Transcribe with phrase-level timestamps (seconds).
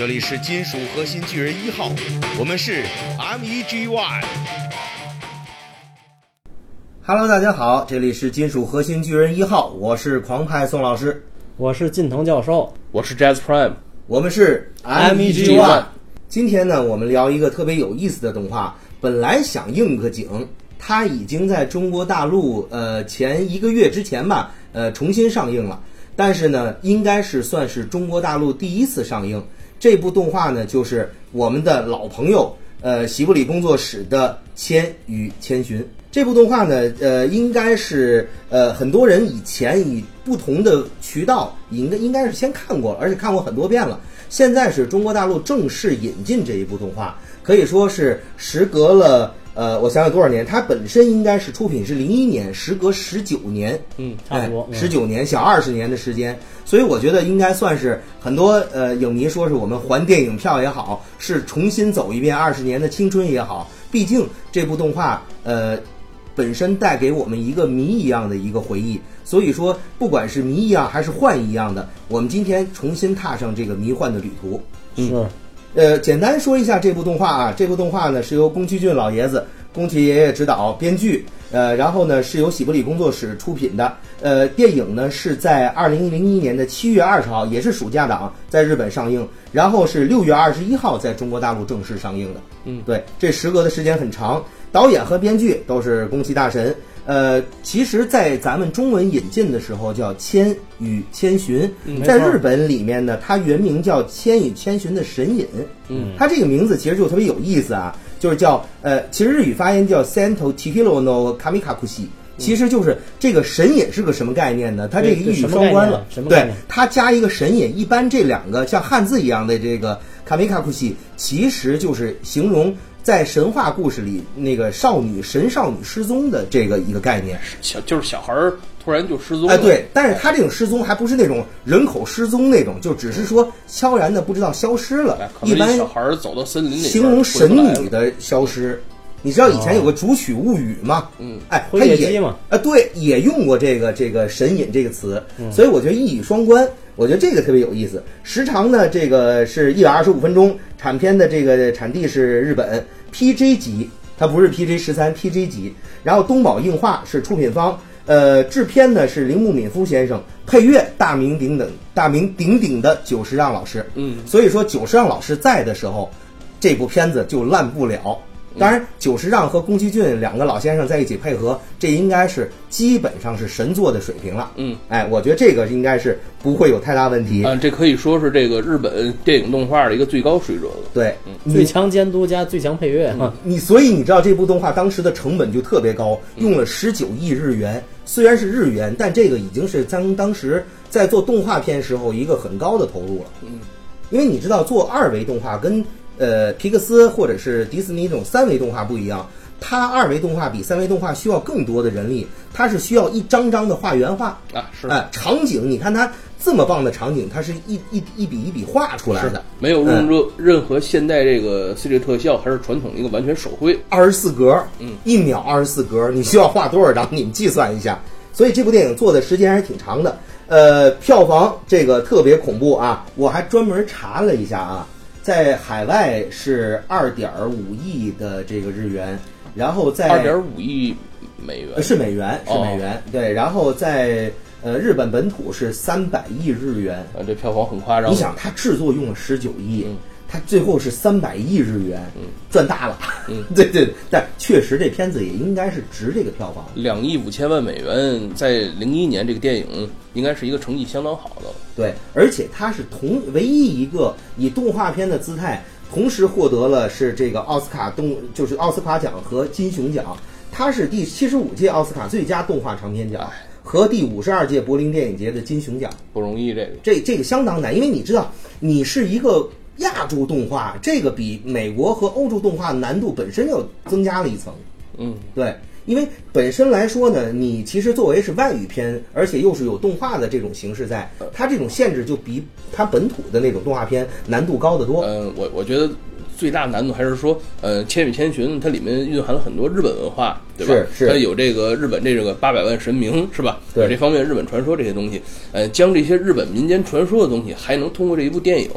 [0.00, 1.92] 这里是金属核心巨人一号，
[2.38, 2.82] 我们是
[3.18, 4.24] MEGY。
[7.04, 11.22] Hello，大家好，这里是金属核心巨人一号，我是狂派宋老师，
[11.58, 13.74] 我是近藤教授，我是 Jazz Prime，
[14.06, 15.84] 我们是 MEG One。
[16.30, 20.48] 今天呢，我们聊一个特别有意思的动画，本来想应个景，
[20.78, 25.78] 它已经在中国大陆呃前一个月之前吧，呃重新上映了，
[26.16, 29.44] 但是呢，应该是算是中国大陆第一次上映。
[29.80, 35.80] 这部动画呢，就是我们的老朋友呃喜布里工作室的《千与千寻》。
[36.12, 43.98] 这部动画呢，呃，应该是呃很多人以前以不同的渠道，应该应该是先看过了，而且看过很多遍了。
[44.28, 50.42] 现在是中国大陆正式引进这一部动画，可以说是时隔了呃，我想想多少年？
[50.46, 56.34] 它本身应该是出品是零一年，时隔十九年，嗯，差不多十九、年，小二十年的时间。
[56.64, 63.70] 所以我觉得应该算是很多呃影迷说是我们还电影票也好，是重新走一遍二十年的青春也好。
[63.90, 65.78] 毕竟这部动画呃
[66.34, 74.58] 本身带给我们一个谜一样的一个回忆，所以说不管是谜一样还是幻一样的，我们今天重新踏上这个迷幻的旅途。
[74.96, 75.12] 是，
[75.74, 83.94] 呃，简单说一下这部动画啊，这部动画呢是由宫崎骏老爷子、宫崎爷爷执导、编剧，呃，然后呢是由喜布里工作室出品的。
[84.20, 92.40] 呃，电影呢是在二零零一年的七月二十号，也是暑假档，在日本上映，然后是六月二十一号在中国大陆正式上映的。
[92.64, 96.74] 嗯，对，这时隔的时间很长，导演和编剧都是宫崎大神。
[97.06, 101.70] 呃，其实，在咱们中文引进的时候叫《千与千寻》，
[102.04, 105.44] 在日本里面呢，它原名叫《千与千寻的神隐》。
[105.88, 112.06] 嗯，它这个名字其实就特别有意思啊，就是叫呃，其实日语发音叫 Santo Tikiro no Kamikakushi。
[112.38, 114.88] 其实就是这个神隐是个什么概念呢？
[114.88, 116.50] 它这个一语双关了，对？
[116.68, 122.74] 它加一个神隐，一般这两个像汉字一样的这个卡米卡库西，其实就是形容
[123.10, 127.40] 在神话故事里那个少女神少女失踪的这个一个概念。
[127.60, 128.52] 小就是小孩儿
[128.84, 129.54] 突然就失踪了。
[129.54, 135.28] 哎，对，但是他这种失踪还不是那种人口失踪那种，就只是说悄然的不知道消失了哎，。
[135.44, 138.80] 一般小孩儿走到森林里，形容神女的消失。
[139.22, 141.08] 你知道以前有个《竹取物语》吗？
[141.18, 148.00] 嗯，哎，灰它也夜姬嘛啊，对，也用过这个这个“神隐”这个词，嗯所以我觉得一语双关，我觉得这个特别有意思。
[148.22, 155.74] 时长呢，这个是一百二十五分钟，产片的这个产地是日本，PG 级，它不是 PJ 十三，PJ 级。
[156.02, 163.84] 然后东宝映画是出品方，呃，制片呢是铃木敏夫先生，配乐大名鼎鼎、大名鼎鼎的久石让老师。
[163.94, 166.10] 嗯，所以说久石让老师在的时候，
[166.58, 168.18] 这部片子就烂不了。
[168.58, 174.50] 当然，久石让和宫崎骏两个老先生在一起配合，这应该是基本上是神作的水平了。
[174.56, 177.44] 嗯，哎，我觉得这个应该是不会有太大问题。
[177.44, 180.78] 嗯，这可以说是这个日本电影动画的一个最高水准了。
[180.92, 181.14] 对，
[181.50, 187.82] 最强监督加最强配乐哈，你所以你知道这部动画当时的成本就特别高，用了十九亿日元。
[188.04, 193.26] 虽然是日元，但这个已经是当当时在做动画片时候一个很高的投入了。
[193.42, 193.60] 嗯，
[194.10, 195.84] 因为你知道做二维动画跟
[196.20, 199.26] 呃皮克斯或者是迪士尼这种三维动画不一样，
[199.58, 204.38] 它二维动画比三维动画需要更多的人力，它是需要一张张的画原画。
[204.52, 209.42] 啊，是哎，场景，你看它这么棒的场景，它是一一一笔一笔画出来的。
[209.58, 213.78] 没有用任任何现代这个 CG 特效，还是传统一个完全手绘。
[213.88, 217.08] 二十四格，嗯，一秒二十四格，你需要画多少张？
[217.10, 217.98] 你们计算一下。
[218.32, 220.18] 所以这部电影做的时间还是挺长的。
[220.46, 223.06] 呃，票房这个特别恐怖啊！
[223.14, 224.86] 我还专门查了一下啊，
[225.30, 229.16] 在海外是二点五亿的这个日元，
[229.54, 230.92] 然后在二点五亿
[231.36, 234.28] 美元呃是美元是哦美元、对，然后在
[234.60, 236.98] 呃日本本土是三百亿日元。
[237.16, 238.10] 啊，这票房很夸张。
[238.10, 239.96] 你想，它制作用了十九亿嗯，
[240.32, 242.96] 它最后是三百亿日元，嗯赚大了。
[243.28, 246.64] 嗯， 对对，但确实这片子也应该是值这个票房。
[246.76, 251.54] 两亿五千万美元，在零一年这个电影应该是一个成绩相当好的了。
[251.74, 260.16] 对，而且它是同唯一一个以动画片的姿态，同时获得了是这个奥斯卡动就是奥斯卡奖和金熊奖，
[260.52, 263.28] 它是第七十五届奥斯卡最佳动画长片奖
[263.64, 265.90] 和第五十二届柏林电影节的金熊奖。
[266.12, 269.48] 不容易，这个这这个相当难，因为你知道，你是一个
[269.80, 274.54] 亚洲动画，这个比美国和欧洲动画难度本身又增加了一层。
[274.98, 275.54] 嗯，对，
[275.86, 285.02] 因为本身来说呢，你其实作为是外语片，而且又是有动画的这种形式在，它这种限制就比它本土的那种动画片难度高得多。
[285.04, 285.88] 嗯，我我觉得
[286.36, 290.86] 最大难度还是说，呃，《千与千寻》它里面蕴含了很多日本文化，对吧？
[290.96, 293.60] 是是它有这个日本这个八百万神明是吧？
[293.74, 295.20] 对有这方面日本传说这些东西，
[295.52, 298.70] 呃，将这些日本民间传说的东西，还能通过这一部电影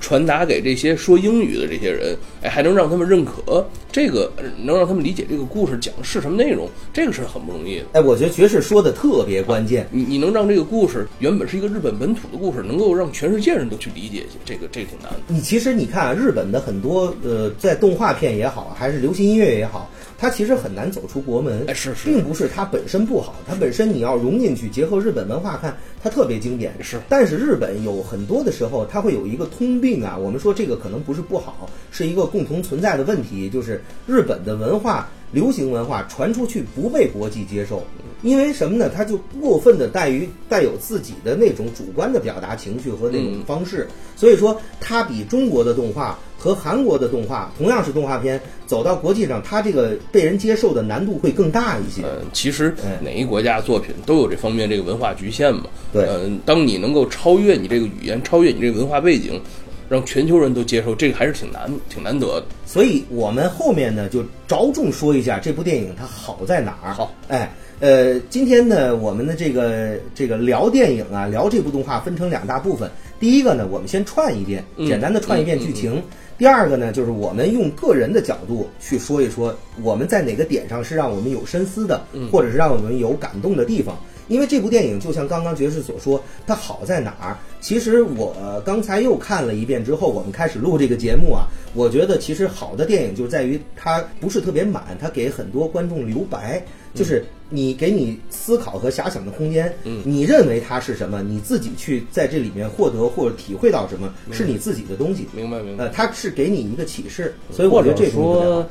[0.00, 7.84] 传达给这些说英语的这些人，哎，还能让他们认可这个，呃能让他们理解这个故事讲的是什么内容，这个是很不容易的。
[7.92, 9.86] 哎，我觉得爵士说的特别关键。
[9.90, 15.20] 你你能让这个故事原本是一个日本本土的故事，能够让全世界人都去理解，这个这个挺难的。
[15.28, 21.64] 你其实你看啊，日本的很多呃，在动画片也好，还是流行音乐也好，它其实很难走出国门。
[21.68, 26.72] 哎是是并不是它本身不好，它本身你要融进去，结合日本文化看，它特别经典。
[26.80, 30.16] 是但是日本有很多的时候，它会有一个通病啊。
[30.16, 35.08] 我们说这个可能不是不好，是一个共同存在的问题，就是日本的文化。
[35.32, 37.82] 流行文化传出去不被国际接受，
[38.22, 38.88] 因为什么呢？
[38.88, 52.02] 它就过分的带于带有自己的那种主观的表达情绪和那种方式，所以说它比中国的动画和韩国的动画同样是动画片，走到国际上，它这个被人接受的难度会更大一些。
[52.02, 55.64] 嗯，其实哎哪一国家作品都有这方面这个文化局限嘛。
[55.92, 59.40] 对嗯，当你能够超越你这个语言，超越你这个文化背景，
[59.88, 62.46] 让全球人都接受，这个还是挺难、挺难得的。
[62.66, 66.92] 所以我们后面呢就着重说一下这部电影它好在哪儿。
[66.92, 67.50] 好，哎，
[67.80, 72.90] 呃，今天呢我们的这个这个聊电影啊，聊这部动画分成两大部分。
[73.18, 76.02] 第一个呢，我们先串一遍，嗯简单的串一遍剧情。
[76.38, 83.96] 第二个呢，就是我们用个人的角度去说一说，我们在哪个点上是让我们有深思的，或者是让我们有感动的地方。
[84.28, 87.38] 因为这部电影就像刚刚爵士所说，它好在哪儿？
[87.60, 96.60] 其实我刚才又看了一遍之后，我们开始录这个节目啊，我觉得其实好的电影就在于它不是特别满，它给很多观众留白，
[96.96, 99.72] 就是你给你思考和遐想的空间。
[99.84, 105.26] 嗯你认为它是什么，你自己去在这里面获得或者体会到什么，是你自己的东西。
[105.32, 105.84] 明白明白。
[105.84, 108.66] 呃，它是给你一个启示，所以我或者觉得这说，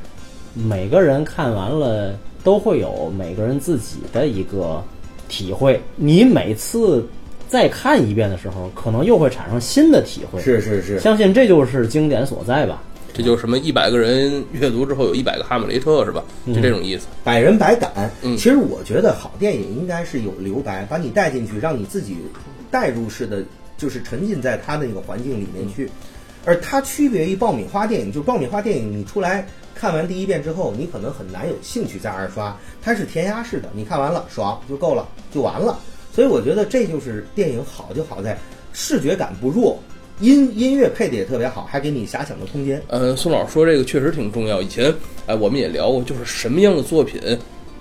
[0.54, 4.83] 每个人看完了都会有每个人自己的一个
[5.27, 5.80] 体会。
[5.95, 7.06] 你每次
[7.48, 10.42] 再看一遍的时候，可能又会产生新的体会。
[10.42, 12.81] 是是是，相信这就是经典所在吧。
[13.15, 16.21] 这就是什么一百个人阅读之后有一百个哈姆雷特是吧？
[16.45, 17.07] 就这种意思。
[17.23, 18.12] 百人百感。
[18.21, 22.17] 嗯其实我觉得好电影应该是有留白，把你带进去，让你自己
[22.69, 23.41] 带入式的，
[23.77, 25.89] 就是沉浸在他的那个环境里面去。
[26.44, 32.56] 而它区别于爆米花电影，就是爆米花电影，你出来看完第一遍之后，你可能很难有兴趣再二刷。
[32.83, 35.79] 它是填鸭式的，你看完了爽就够了，就完了。
[36.13, 38.38] 所以我觉得这就是电影好就好在
[38.73, 39.79] 视觉感不弱，
[40.21, 42.81] 音音乐配的也特别好，还给你遐想的空间。
[42.88, 44.62] 呃，宋老师说这个确实挺重要。
[44.62, 44.94] 以前
[45.25, 47.19] 哎、我们也聊过，就是什么样的作品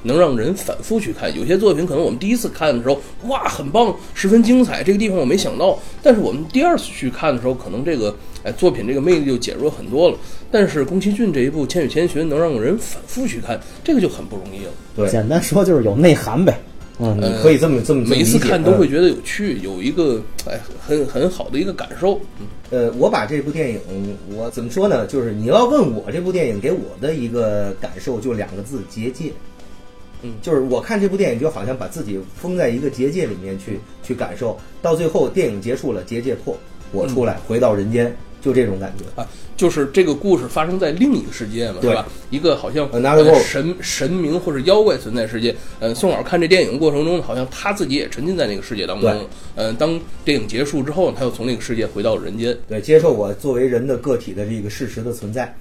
[0.02, 1.34] 能让人反复去看。
[1.36, 5.78] 有些作品可能我们第一次看的时候，哇，很棒，十分精彩，这个地方我没想到。
[6.02, 10.18] 但是我们第二次去看的时候，可能这个哎作品这个魅力就减弱很多了。
[10.50, 14.70] 但是宫崎骏这一部《千与千寻》能让人反复去看，这个就很不容易了。
[14.96, 16.58] 对，简单说就是有内涵呗。
[16.98, 22.20] 嗯，你可以这么这么这么每一次看都嗯会觉得有趣，有一个哎很很好的一个感受。
[22.40, 23.80] 嗯呃，我把这部电影，
[24.30, 25.06] 我怎么说呢？
[25.06, 29.32] 就是你要问我这部电影给我的一个感受，就两个字：结界。
[30.22, 36.56] 嗯就是我看这部电影，就好像把自己封在一个结界里面去去感受，到最后电影结束了，结界破，
[36.92, 39.04] 我出来、回到人间，就这种感觉。
[39.20, 39.26] 啊，
[39.56, 42.06] 就是这个故事发生在另一个世界嘛，对吧？
[42.28, 45.54] 一个好像 Another 呃神神明或者妖怪存在世界。
[45.80, 49.26] 呃，宋老师看这电影过程中，好像他自己也沉浸在那个世界当中嗯。
[49.54, 52.56] 呃，当电影结束之后，他又从那个世界回到人间。
[52.68, 55.54] 对，接受我作为人的个体的这个事实的存在。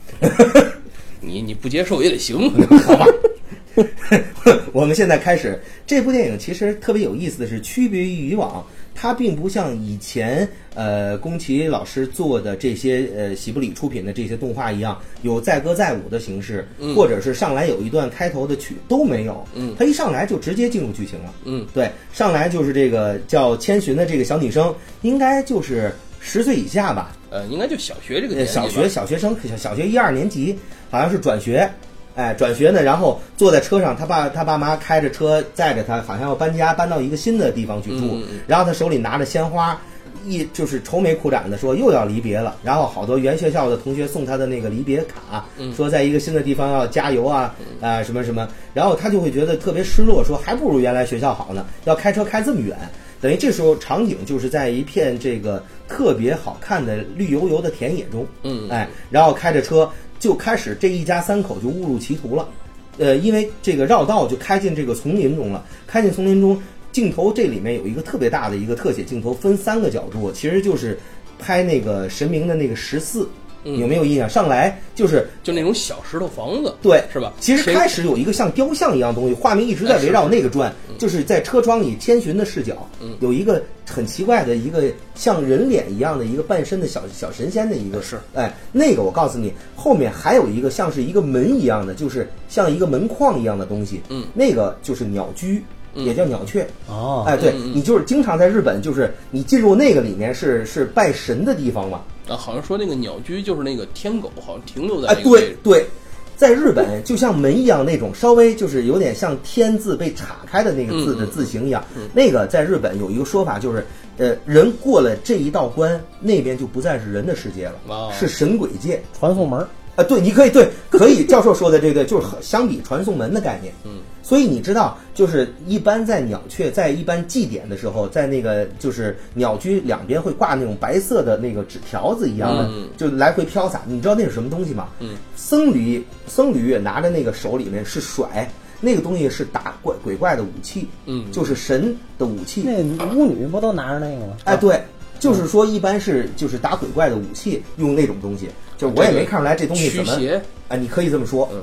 [1.22, 2.52] 你你不接受也得行，
[2.84, 3.06] 好吧。
[4.72, 8.64] 我们现在开始，这部电影其实特别有意思的是，区别于以往，
[8.96, 19.46] 它并不像以前呃宫崎老师做的这些呃喜布里出品的这些动画一样，有载歌载舞的形式，或者是上来有一段开头的曲都没有。
[19.56, 21.34] 嗯它一上来就直接进入剧情了。
[21.46, 30.58] 嗯，对，上来就是这个叫千寻的这个小女生，应该就是十岁以下吧，呃，应该就小学这个小学小学生小小学一二年级，
[30.90, 31.70] 好像是转学，
[32.16, 39.80] 哎，转学呢，然后坐在车上，他爸他爸妈开着车载着他，好像要搬家，搬到一个新的地方去住，然后他手里拿着鲜花。
[40.26, 52.78] 一就是愁眉苦脸的说又要离别了，然后好多原学校的同学送他的那个离别卡，嗯说在一个新的地方要加油啊，啊、什么什么，然后他就会觉得特别失落，说还不如原来学校好呢，要开车开这么远，
[53.20, 58.70] 等于这时候场景就是在一片这个特别好看的绿油油的田野中，嗯。
[58.70, 59.90] 哎，然后开着车
[60.24, 62.48] 就开始这一家三口就误入歧途了，
[62.98, 66.58] 呃，因为这个绕道就开进这个丛林中了，开进丛林中，
[66.94, 70.98] 镜头这里面有一个特别大的一个特写镜头，分三个角度，其实就是
[71.38, 73.28] 拍那个神明的那个十四，
[73.64, 74.30] 嗯有没有印象？
[74.30, 77.34] 上来就是就那种小石头房子，对，是吧？
[77.40, 82.88] 其实开始有一个像雕像一样东西，画面一直在围绕那个转，就是在车窗里千寻的视角，
[83.20, 84.84] 有一个很奇怪的一个
[85.16, 95.64] 像人脸一样的一个半身的小小神仙的一个是，哎，那个我告诉你，后面还有一个像是一个门一样的，就是像一个门框一样的东西，嗯，那个就是鸟居。
[95.96, 105.16] 也叫鸟雀，哦，哎，对你就是经常在日本，就是你进入那个里面是是拜神的地方嘛，啊，好像说那个鸟居就是那个天狗，好像停留在哎。
[105.24, 105.86] 对对，
[106.36, 111.84] 在日本就像门一样那种，稍微就是有点像天字被岔开的那个字的字形一样。
[112.14, 113.86] 那个在日本有一个说法，就是
[114.18, 119.02] 呃，人过了这一道关，那边就不再是人的世界了，哦是神鬼界。
[119.18, 123.74] 传送门儿，啊，对，你可以对，可以，教授说的这个就是很相比传送门的概念。
[123.84, 133.82] 嗯，所以你知道，就是一般在鸟雀在一般祭典的时候，在那个就是鸟居两边会挂那种白色的那个纸条子一样的，嗯就来回飘洒。
[133.86, 134.88] 你知道那是什么东西吗？
[135.00, 138.50] 嗯，僧侣僧侣拿着那个手里面是甩。
[138.86, 142.64] 那个东西是打怪鬼怪的武器，嗯就是神的武器。
[142.66, 142.84] 那
[143.16, 144.34] 巫女不都拿着那个吗？
[144.44, 144.84] 哎，对，
[145.22, 148.50] 就是说一般是就是打鬼怪的武器，用那种东西。
[148.78, 151.50] 就我也没看出来这东西怎么驱邪，啊，你可以这么说。
[151.54, 151.62] 嗯，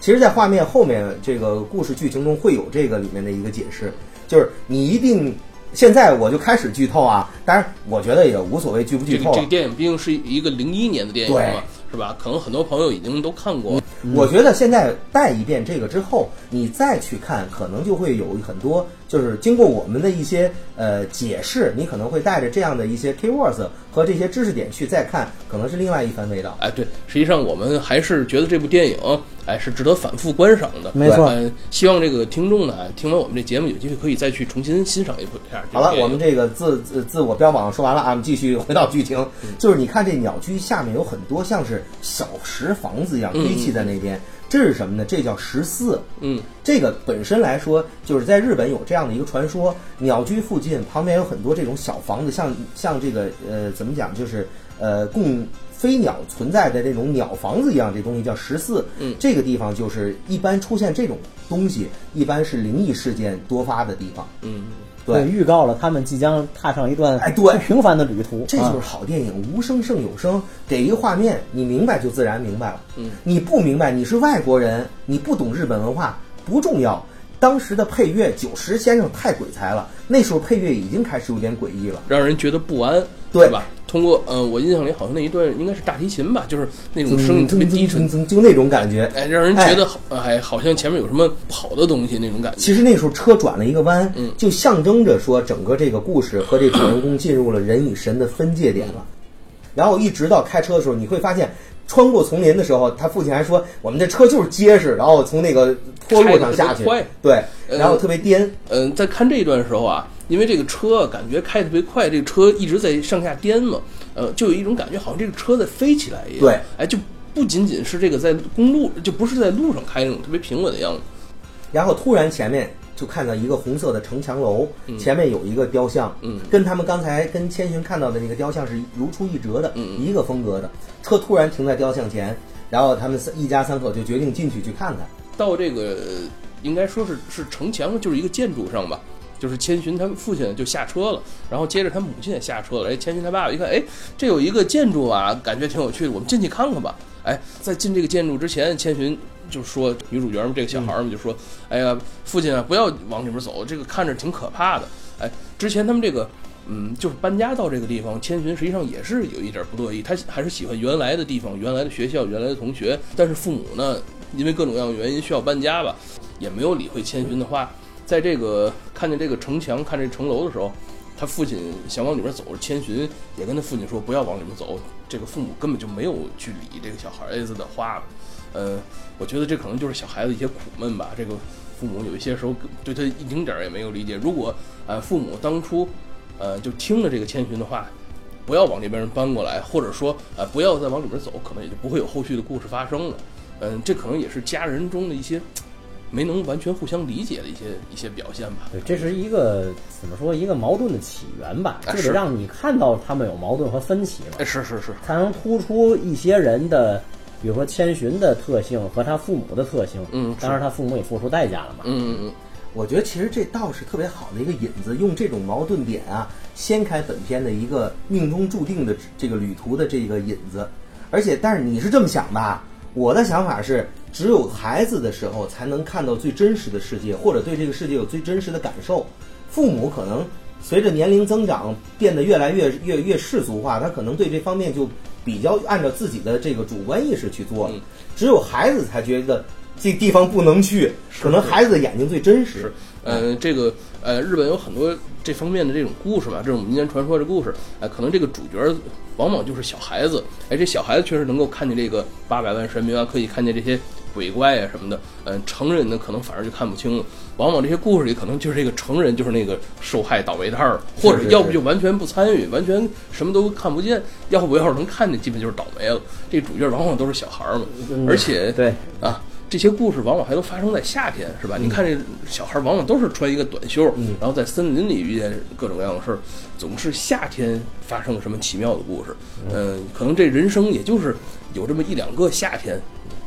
[0.00, 3.92] 其实，在画面后面这个故事剧情中会有这个里面的一个解释，
[4.28, 5.34] 就是你一定。
[5.74, 9.46] 现在我就开始剧透啊，当然我觉得也无所谓剧不剧透这个这个。
[9.48, 12.14] 电影毕竟是一个零一年的电影对嘛，是吧？
[12.22, 13.80] 可能很多朋友已经都看过。
[14.14, 26.56] 我觉得现在带一遍这个之后，你再去看，可能就会有很多，就是经过我们的一些呃解释，你可能会带着这样的一些 keywords 和这些知识点去再看，可能是另外一番味道。
[26.62, 28.96] 哎，对，实际上我们还是觉得这部电影，
[29.44, 30.90] 哎，是值得反复观赏的。
[30.94, 35.62] 没错呃，希望这个听众呢，听完我们这节目，有机会可以再去重新欣赏一部片。
[35.70, 39.22] 好了，我们这个自自自我标榜说完了啊，我们继续回到剧情。
[39.58, 44.18] 就是你看这鸟居下面有很多像是小石房子一样堆砌在那边，
[44.52, 45.02] 这是什么呢？
[45.02, 45.98] 这叫十四。
[46.20, 54.46] 嗯，这个本身来说，就是在日本有这样的一个传说，鸟居附近旁边有很多这种小房子，像像这个呃怎么讲，就是
[54.78, 58.84] 呃供飞鸟存在的这种鸟房子一样，这东西叫十四。
[58.98, 61.16] 嗯这个地方就是一般出现这种
[61.48, 64.28] 东西，一般是灵异事件多发的地方。
[64.42, 64.64] 嗯，
[65.04, 68.44] 对，预告了他们即将踏上一段哎对不平凡的旅途。
[68.46, 72.80] 这就是啊好电影，无声胜有声，给一个画面，你明白就自然明白了。
[72.96, 77.04] 嗯，你不明白，你是外国人，你不懂日本文化不重要。
[77.40, 82.00] 当时的配乐，久石先生太鬼才了，那时候配乐已经开始有点诡异了。
[82.06, 83.02] 让人觉得不安，
[83.32, 83.64] 对吧？
[83.86, 89.10] 通过呃，我印象里好像那一段应该是大提琴吧，就是那种声音特别低沉，就那种感觉。
[89.14, 92.58] 哎，让人觉得好，哎，好像前面有什么不好的东西那种感觉。
[92.58, 99.04] 其实那时候车转了一个弯，嗯就象征着说整个这个故事和这主人公进入了人与神的分界点了。
[99.74, 101.50] 然后一直到开车的时候，你会发现，
[101.86, 105.74] 穿过丛林的时候，他父亲还说我们这车就是结实，然后从那个
[106.08, 106.84] 坡路上下去
[107.20, 108.50] 对，呃然后特别颠。
[108.70, 113.80] 嗯，在看这一段的时候啊，因为这个车感觉开得特别快，这个车一直在上下颠嘛，
[114.14, 116.40] 呃，就有一种感觉，好像这个车在飞起来一样。
[116.40, 116.96] 对，哎，就
[117.34, 121.00] 不仅仅是这个在公路，就不是在路上开那种特别平稳的样子。
[121.72, 130.70] 然后突然前面就看到一个红色的城墙楼，前面有一个雕像，嗯跟他们刚才跟千寻看到的那个雕像是如出一辙的，嗯一个风格的。
[131.02, 132.36] 车突然停在雕像前，
[132.68, 135.06] 然后他们三一家三口就决定进去去看看。
[135.36, 136.28] 到这个呃
[136.62, 139.00] 应该说是是城墙，就是一个建筑上吧。
[139.42, 141.20] 就是千寻他父亲就下车了，
[141.50, 142.90] 然后接着他母亲也下车了。
[142.92, 143.82] 哎，千寻他爸爸一看，哎，
[144.16, 146.94] 这有一个建筑啊，感觉挺有趣的，我们进去看看吧。
[147.24, 149.18] 哎，在进这个建筑之前，千寻
[149.50, 151.36] 就说女主角们这个小孩们就说，
[151.68, 154.86] 哎呀，父亲啊，不要往里面走，这个看着挺可怕的。
[155.18, 156.30] 哎，之前他们这个。
[156.68, 164.00] 嗯，就是搬家到这个地方，千寻实际上也是有一点不乐意，他还是喜欢原来的地方、原来的学校、原来的同学，但是父母呢，
[164.36, 165.96] 因为各种各样的原因需要搬家吧，
[166.38, 167.68] 也没有理会千寻的话。
[168.12, 170.70] 在这个看见这个城墙、看这城楼的时候，
[171.16, 174.78] 他父亲想往里面走，千寻也跟他父亲说不要往里面走。
[175.08, 178.02] 这个父母根本就没有去理这个小孩子的话。
[178.52, 178.78] 呃，
[179.16, 181.12] 我觉得这可能就是小孩子一些苦闷吧。
[181.16, 181.34] 这个
[181.80, 182.54] 父母有一些时候
[182.84, 184.16] 对他一丁点儿也没有理解。
[184.16, 184.54] 如果
[184.86, 185.88] 呃父母当初
[186.38, 187.88] 呃就听了这个千寻的话，
[188.44, 193.16] 不要往这边搬过来，或者说呃不要再往里面走，可能也就不会有后续的故事发生了。
[193.60, 195.40] 嗯、这可能也是家人中的一些
[196.12, 198.68] 没能完全互相理解的一些一些表现吧。
[198.70, 207.02] 对，这是一个怎么说一个矛盾的起源吧，哎是就得让你看到他们有矛盾和分歧嘛哎，，是是是，才能突出一些人的，
[207.40, 210.04] 比如说千寻的特性和他父母的特性。
[210.12, 211.84] 嗯当然他父母也付出代价了嘛。
[211.84, 212.32] 嗯嗯嗯。
[212.74, 220.68] 我觉得其实这倒是特别好的一个引子，用这种矛盾点啊，掀开本片的一个命中注定的这个旅途的这个引子。
[221.10, 222.64] 而且，但是你是这么想吧？
[222.94, 229.06] 我的想法是，只有孩子的时候才能看到最真实的世界，或者对这个世界有最真实的感受。
[229.50, 230.26] 父母可能
[230.60, 234.88] 随着年龄增长变得越来越越越世俗化，他可能对这方面就
[235.24, 237.74] 比较按照自己的这个主观意识去做了。
[238.14, 239.44] 只有孩子才觉得
[239.80, 242.72] 这地方不能去，可能孩子的眼睛最真实是。
[243.04, 248.74] 呃，这个呃，日本有很多这方面的这种故事吧，这种民间传说的故事，哎、可能这个主角
[249.16, 253.78] 往往就是小孩子，哎，这小孩子确实能够看见这个八百万神明啊，可以看见这些
[254.14, 257.04] 鬼怪啊什么的，嗯、成人呢可能反而就看不清了，
[257.36, 266.00] 往往这些故事里可能就是这个成人就是那个受害倒霉蛋儿，或者要不就完全不参与，完全什么都看不见，要不要是能看见，基本就是倒霉了。
[266.30, 267.64] 这主角往往都是小孩儿嘛，
[268.08, 268.74] 而且对。
[269.00, 269.20] 啊，
[269.52, 271.58] 这些故事往往还都发生在夏天，是吧？
[271.60, 271.94] 你看这
[272.26, 273.84] 小孩往往都是穿一个短袖，
[274.18, 276.18] 然后在森林里遇见各种各样的事儿，
[276.56, 279.14] 总是夏天发生了什么奇妙的故事。
[279.52, 281.14] 嗯、可能这人生也就是
[281.52, 282.80] 有这么一两个夏天，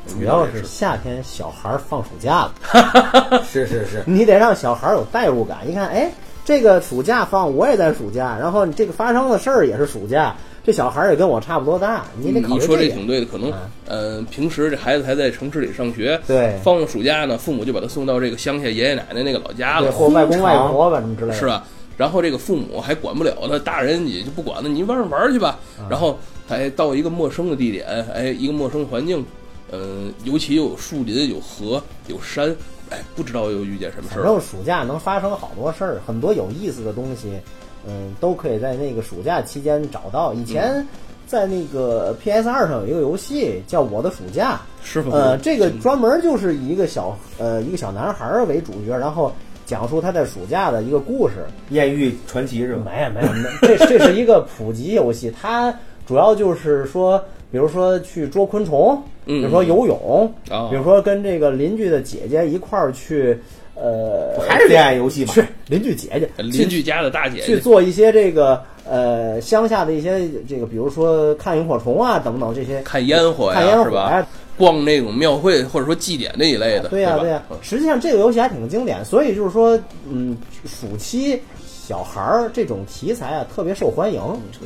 [0.08, 5.60] 主要是夏天小孩儿放暑假了， 是是是，你得让小孩儿有代入感。
[5.70, 6.12] 一看，哎，
[6.44, 10.36] 这个暑假放，我也在暑假，然后你这个发生的事儿也是暑假，
[10.66, 13.52] 这小孩儿也跟我差不多大，你得考你说虑这挺对的，可能
[13.88, 21.46] 嗯呃，平时这孩子还在城市里上学，对放了暑假呢，父母就把他送到这个乡下爷爷奶奶那个老家，了，或外公外婆吧，什么之类的，是？
[21.46, 21.64] 吧？
[21.98, 25.58] 然后这个父母还管不了他，大人也就不管了，你玩儿玩儿去吧。
[25.80, 26.18] 嗯然后
[26.50, 29.24] 哎，到一个陌生的地点，哎，一个陌生环境，
[29.72, 32.54] 嗯、尤其又有树林、有河、有山，
[32.90, 34.24] 哎，不知道又遇见什么事儿。
[34.24, 37.40] 反正暑假能发生好多事儿，很多有意思的东西，
[37.88, 40.34] 嗯，都可以在那个暑假期间找到。
[40.34, 40.86] 以前
[41.27, 45.10] 在那个 PS 二上有一个游戏叫《我的暑假》，是吗？
[45.13, 49.32] 呃，这个专门就是以一个小呃一个小男孩儿为主角，然后
[49.65, 51.46] 讲述他在暑假的一个故事。
[51.70, 52.84] 艳遇传奇是吧？
[52.86, 55.74] 没有没有，没有 这这是一个普及游戏，它
[56.06, 57.20] 主要就是说，
[57.51, 63.36] 比如说去捉昆虫，比如说游泳，啊比如说跟这个邻居的姐姐一块儿去，
[63.75, 65.34] 呃，还是恋爱游戏嘛？
[65.34, 74.07] 是邻居姐姐邻居家的大姐去姐，做一些这个呃乡下的一些这个，比如说看萤火虫啊等等这些，看烟火看烟呀，是吧？
[74.07, 79.77] 火呀，逛那种庙会或者说祭典那一类的，对呀、对呀、嗯实际上这个游戏还挺经典，所以就是说，
[80.09, 84.22] 嗯，暑期小孩儿这种题材啊特别受欢迎。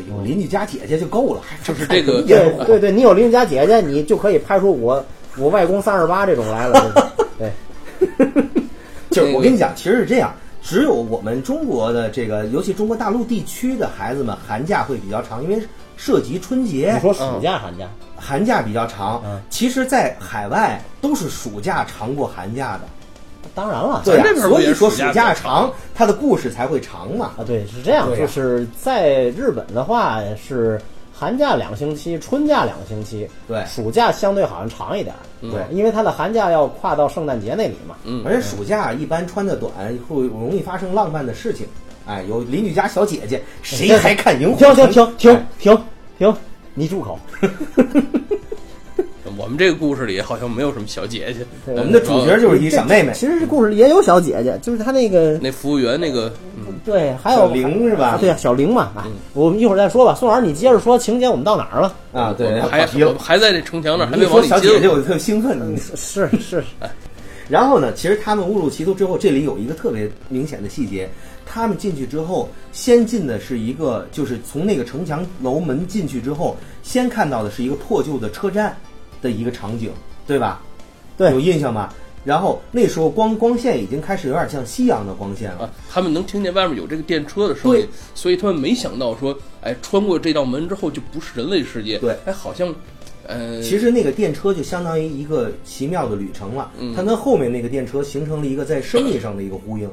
[0.08, 5.04] 有邻居家姐姐就够了，就是这个对对对，你有邻居家姐姐，你就可以拍出我
[5.38, 7.13] 我外公三十八这种来了。
[7.39, 7.52] 对，
[9.12, 15.62] 就是我跟你讲，其实是这样，只有我们中国的这个，尤其中国大陆地区的孩子们，寒假会比较长，因为
[15.98, 19.22] 涉及春节你，说暑假寒假，寒假比较长。
[19.26, 22.82] 嗯其实，在海外都是暑假长过寒假的，
[23.54, 27.32] 当然了，对、所以说暑假长长，它的故事才会长嘛。
[27.38, 30.80] 啊，对，是这样，就是在日本的话是
[31.20, 37.98] 寒假两个星期，春假两个星期，对暑假相对好像长一点儿，对因为它的寒假要跨到圣诞节那里嘛。
[38.06, 39.70] 嗯，而且暑假一般穿的短，
[40.08, 41.68] 会容易发生浪漫的事情。
[42.06, 45.14] 哎，有邻居家小姐姐，谁还看萤火停虫？
[45.18, 45.78] 停停停
[46.18, 46.38] 停停，
[46.74, 47.20] 你住口！
[49.39, 60.13] 我们这个故事里好像没有什么小姐姐，我们的主角就是一个小妹妹，其实这故事里也有小姐姐，就是她那个那服务员那个，嗯，对，还有小玲是吧啊对啊，小玲嘛，啊，我们一会儿再说吧。
[60.13, 61.95] 宋老师，你接着说情节，我们到哪儿了？
[62.12, 62.86] 啊，对，还
[63.17, 65.58] 还在这城墙那儿，还没往里进说小姐姐，我就特兴奋。
[65.73, 66.62] 你是是，
[67.47, 71.10] 然后呢，其实他们误入歧途之后，这里有一个特别明显的细节，
[71.45, 78.75] 他们进去之后，先进的是一个，就是从那个城墙楼门进去之后，先看到的是一个破旧的车站
[79.22, 79.92] 的一个场景，
[80.28, 80.62] 对吧？
[81.18, 81.94] 对有印象吧？
[82.26, 85.64] 然后那时候光光线已经开始有点像夕阳的光线了。
[85.64, 92.74] 啊，他们能听见外面有这个电车的声音，所以他们没想到说，哎，穿过这道门之后就不是人类世界，对哎，好像，
[93.26, 99.90] 呃，其实那个电车就相当于一个奇妙的旅程了，嗯它跟后面那个电车形成了一个在生意上的一个呼应。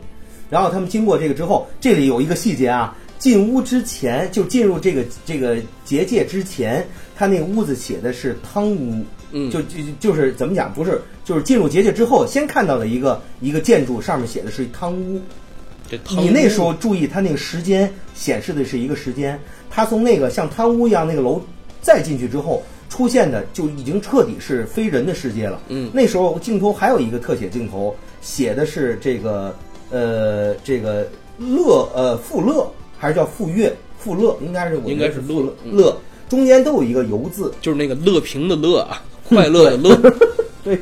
[0.51, 6.87] 然后他们经过这个之后，这里有一个细节啊，进屋之前就进入这个这个结界之前，
[7.17, 9.05] 他那个屋子写的是汤屋，
[9.39, 15.21] 嗯就就就是怎么讲，不是就是进入结界之后先看到的一个一个建筑，上面写的是汤屋。
[16.19, 19.39] 你那时候注意，它那个时间显示的是一个时间，
[19.71, 21.41] 它从那个像贪污一样那个楼
[21.81, 25.61] 再进去之后，出现的就已经彻底是非人的世界了。
[25.69, 29.55] 嗯那时候镜头还有一个特写镜头，写的是这个
[29.91, 31.07] 呃这个
[31.39, 32.69] 乐呃富乐
[32.99, 35.97] 还是叫富乐富乐，应该是我应该是乐乐嗯乐，
[36.29, 39.97] 中间都有一个游字，就是那个乐平的乐啊，快乐的乐，
[40.63, 40.79] 对，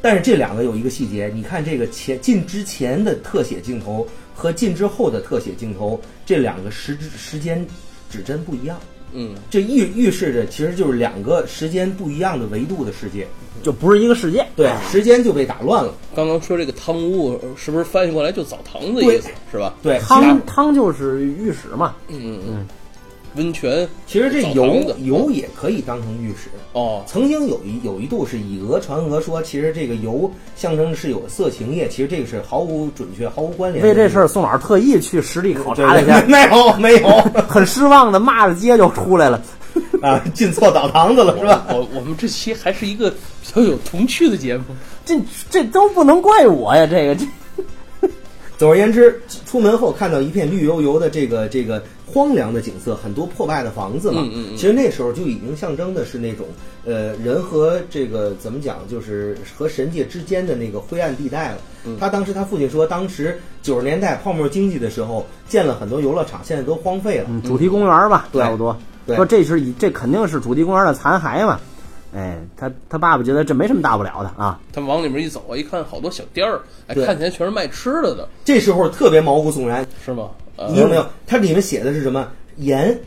[0.00, 7.66] 但是这两个有一个细节，你看这个前进之前的特写镜头和进之后的特写镜头，这两个时指时间
[8.10, 8.78] 指针不一样。
[9.12, 13.26] 嗯，这预预示着其实就是两个时间不一样的维度的世界，
[13.62, 14.44] 就不是一个世界。
[14.54, 15.94] 对，时间就被打乱了。
[16.14, 19.74] 刚刚说这个汤屋呃是不是翻译过来就澡堂子对意思是吧？
[19.82, 22.68] 对，汤汤就是浴室嘛，嗯嗯嗯，
[23.36, 26.50] 温泉其实这油油也可以当成浴室。
[26.72, 33.84] 哦，曾经有一有一度是以讹传讹说，其实这个油象征的是有色情业，其实这个是毫无准确、毫无关联。
[33.84, 37.08] 为这事儿，宋老师特意去实地考察了一下，没有没有
[37.48, 39.42] 很失望的骂着街就出来了。
[40.00, 41.66] 啊，进错澡堂子了是吧？
[41.68, 43.16] 我我们这期还是一个比
[43.54, 44.64] 较有童趣的节目。
[45.04, 45.20] 这
[45.50, 47.26] 这都不能怪我呀，这个这
[48.58, 54.22] 总而言之，出门后看到一片绿油油的这个这个荒凉的景色，很多破败的房子嘛。
[54.24, 56.46] 嗯嗯嗯其实那时候就已经象征的是那种
[56.84, 61.58] 呃人和这个怎么讲，就是和神界之间的那个灰暗地带了。
[61.84, 67.26] 嗯他当时他父亲说，当时九十年代泡沫经济的时候，建了很多游乐场，现在都荒废了。
[67.28, 68.76] 嗯主题公园吧，对差不多。
[69.06, 71.60] 对说这是以这肯定是主题公园的残骸嘛。
[72.16, 74.58] 哎，他他爸爸觉得这没什么大不了的啊。
[74.72, 80.30] 他往里面一走啊，一看好多小店儿，哎，看起来全是卖吃的的，这时候特别毛骨悚然，是吗？
[80.56, 81.06] 呃你有没有？
[81.26, 82.26] 它里面写的是什么？
[82.56, 82.98] 盐，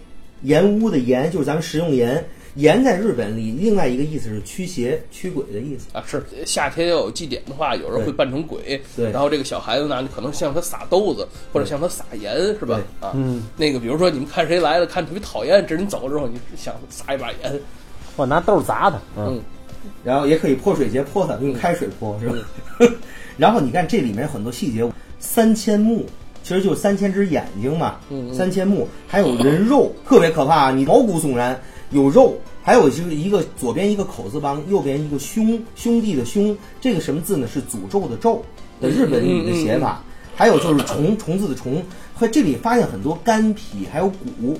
[0.43, 2.23] 盐屋的盐就是咱们食用盐。
[2.55, 5.87] 盐在日本里另外一个意思是驱邪、驱鬼的意思。
[5.93, 12.81] 啊，是夏天要有祭典的话，有人会扮成鬼，对然后这个小孩子呢，可能向他撒豆子，或者向他撒盐，是吧？
[12.99, 17.59] 啊，嗯，那个比如说你们看谁来了，看特别讨厌，这人走了之后，你想撒一把盐，
[18.19, 18.99] 我拿豆砸他。
[19.17, 19.39] 嗯，
[20.03, 22.35] 然后也可以泼水节泼它，用开水泼是吧？
[23.37, 24.85] 然后你看这里面很多细节，
[25.19, 26.05] 三千目
[26.43, 27.95] 其实就是三千只眼睛嘛，
[28.33, 30.71] 三千目还有人肉，特别可怕啊！
[30.71, 31.57] 你毛骨悚然，
[31.91, 37.47] 有肉，还有就是一个左边一个口字旁，右边一个兄兄弟的兄，这个什么字呢？
[37.47, 38.43] 是诅咒的咒
[38.81, 40.01] 的日本语的写法。
[40.35, 41.83] 还有就是虫虫子的虫，
[42.15, 44.57] 和这里发现很多肝脾还有骨，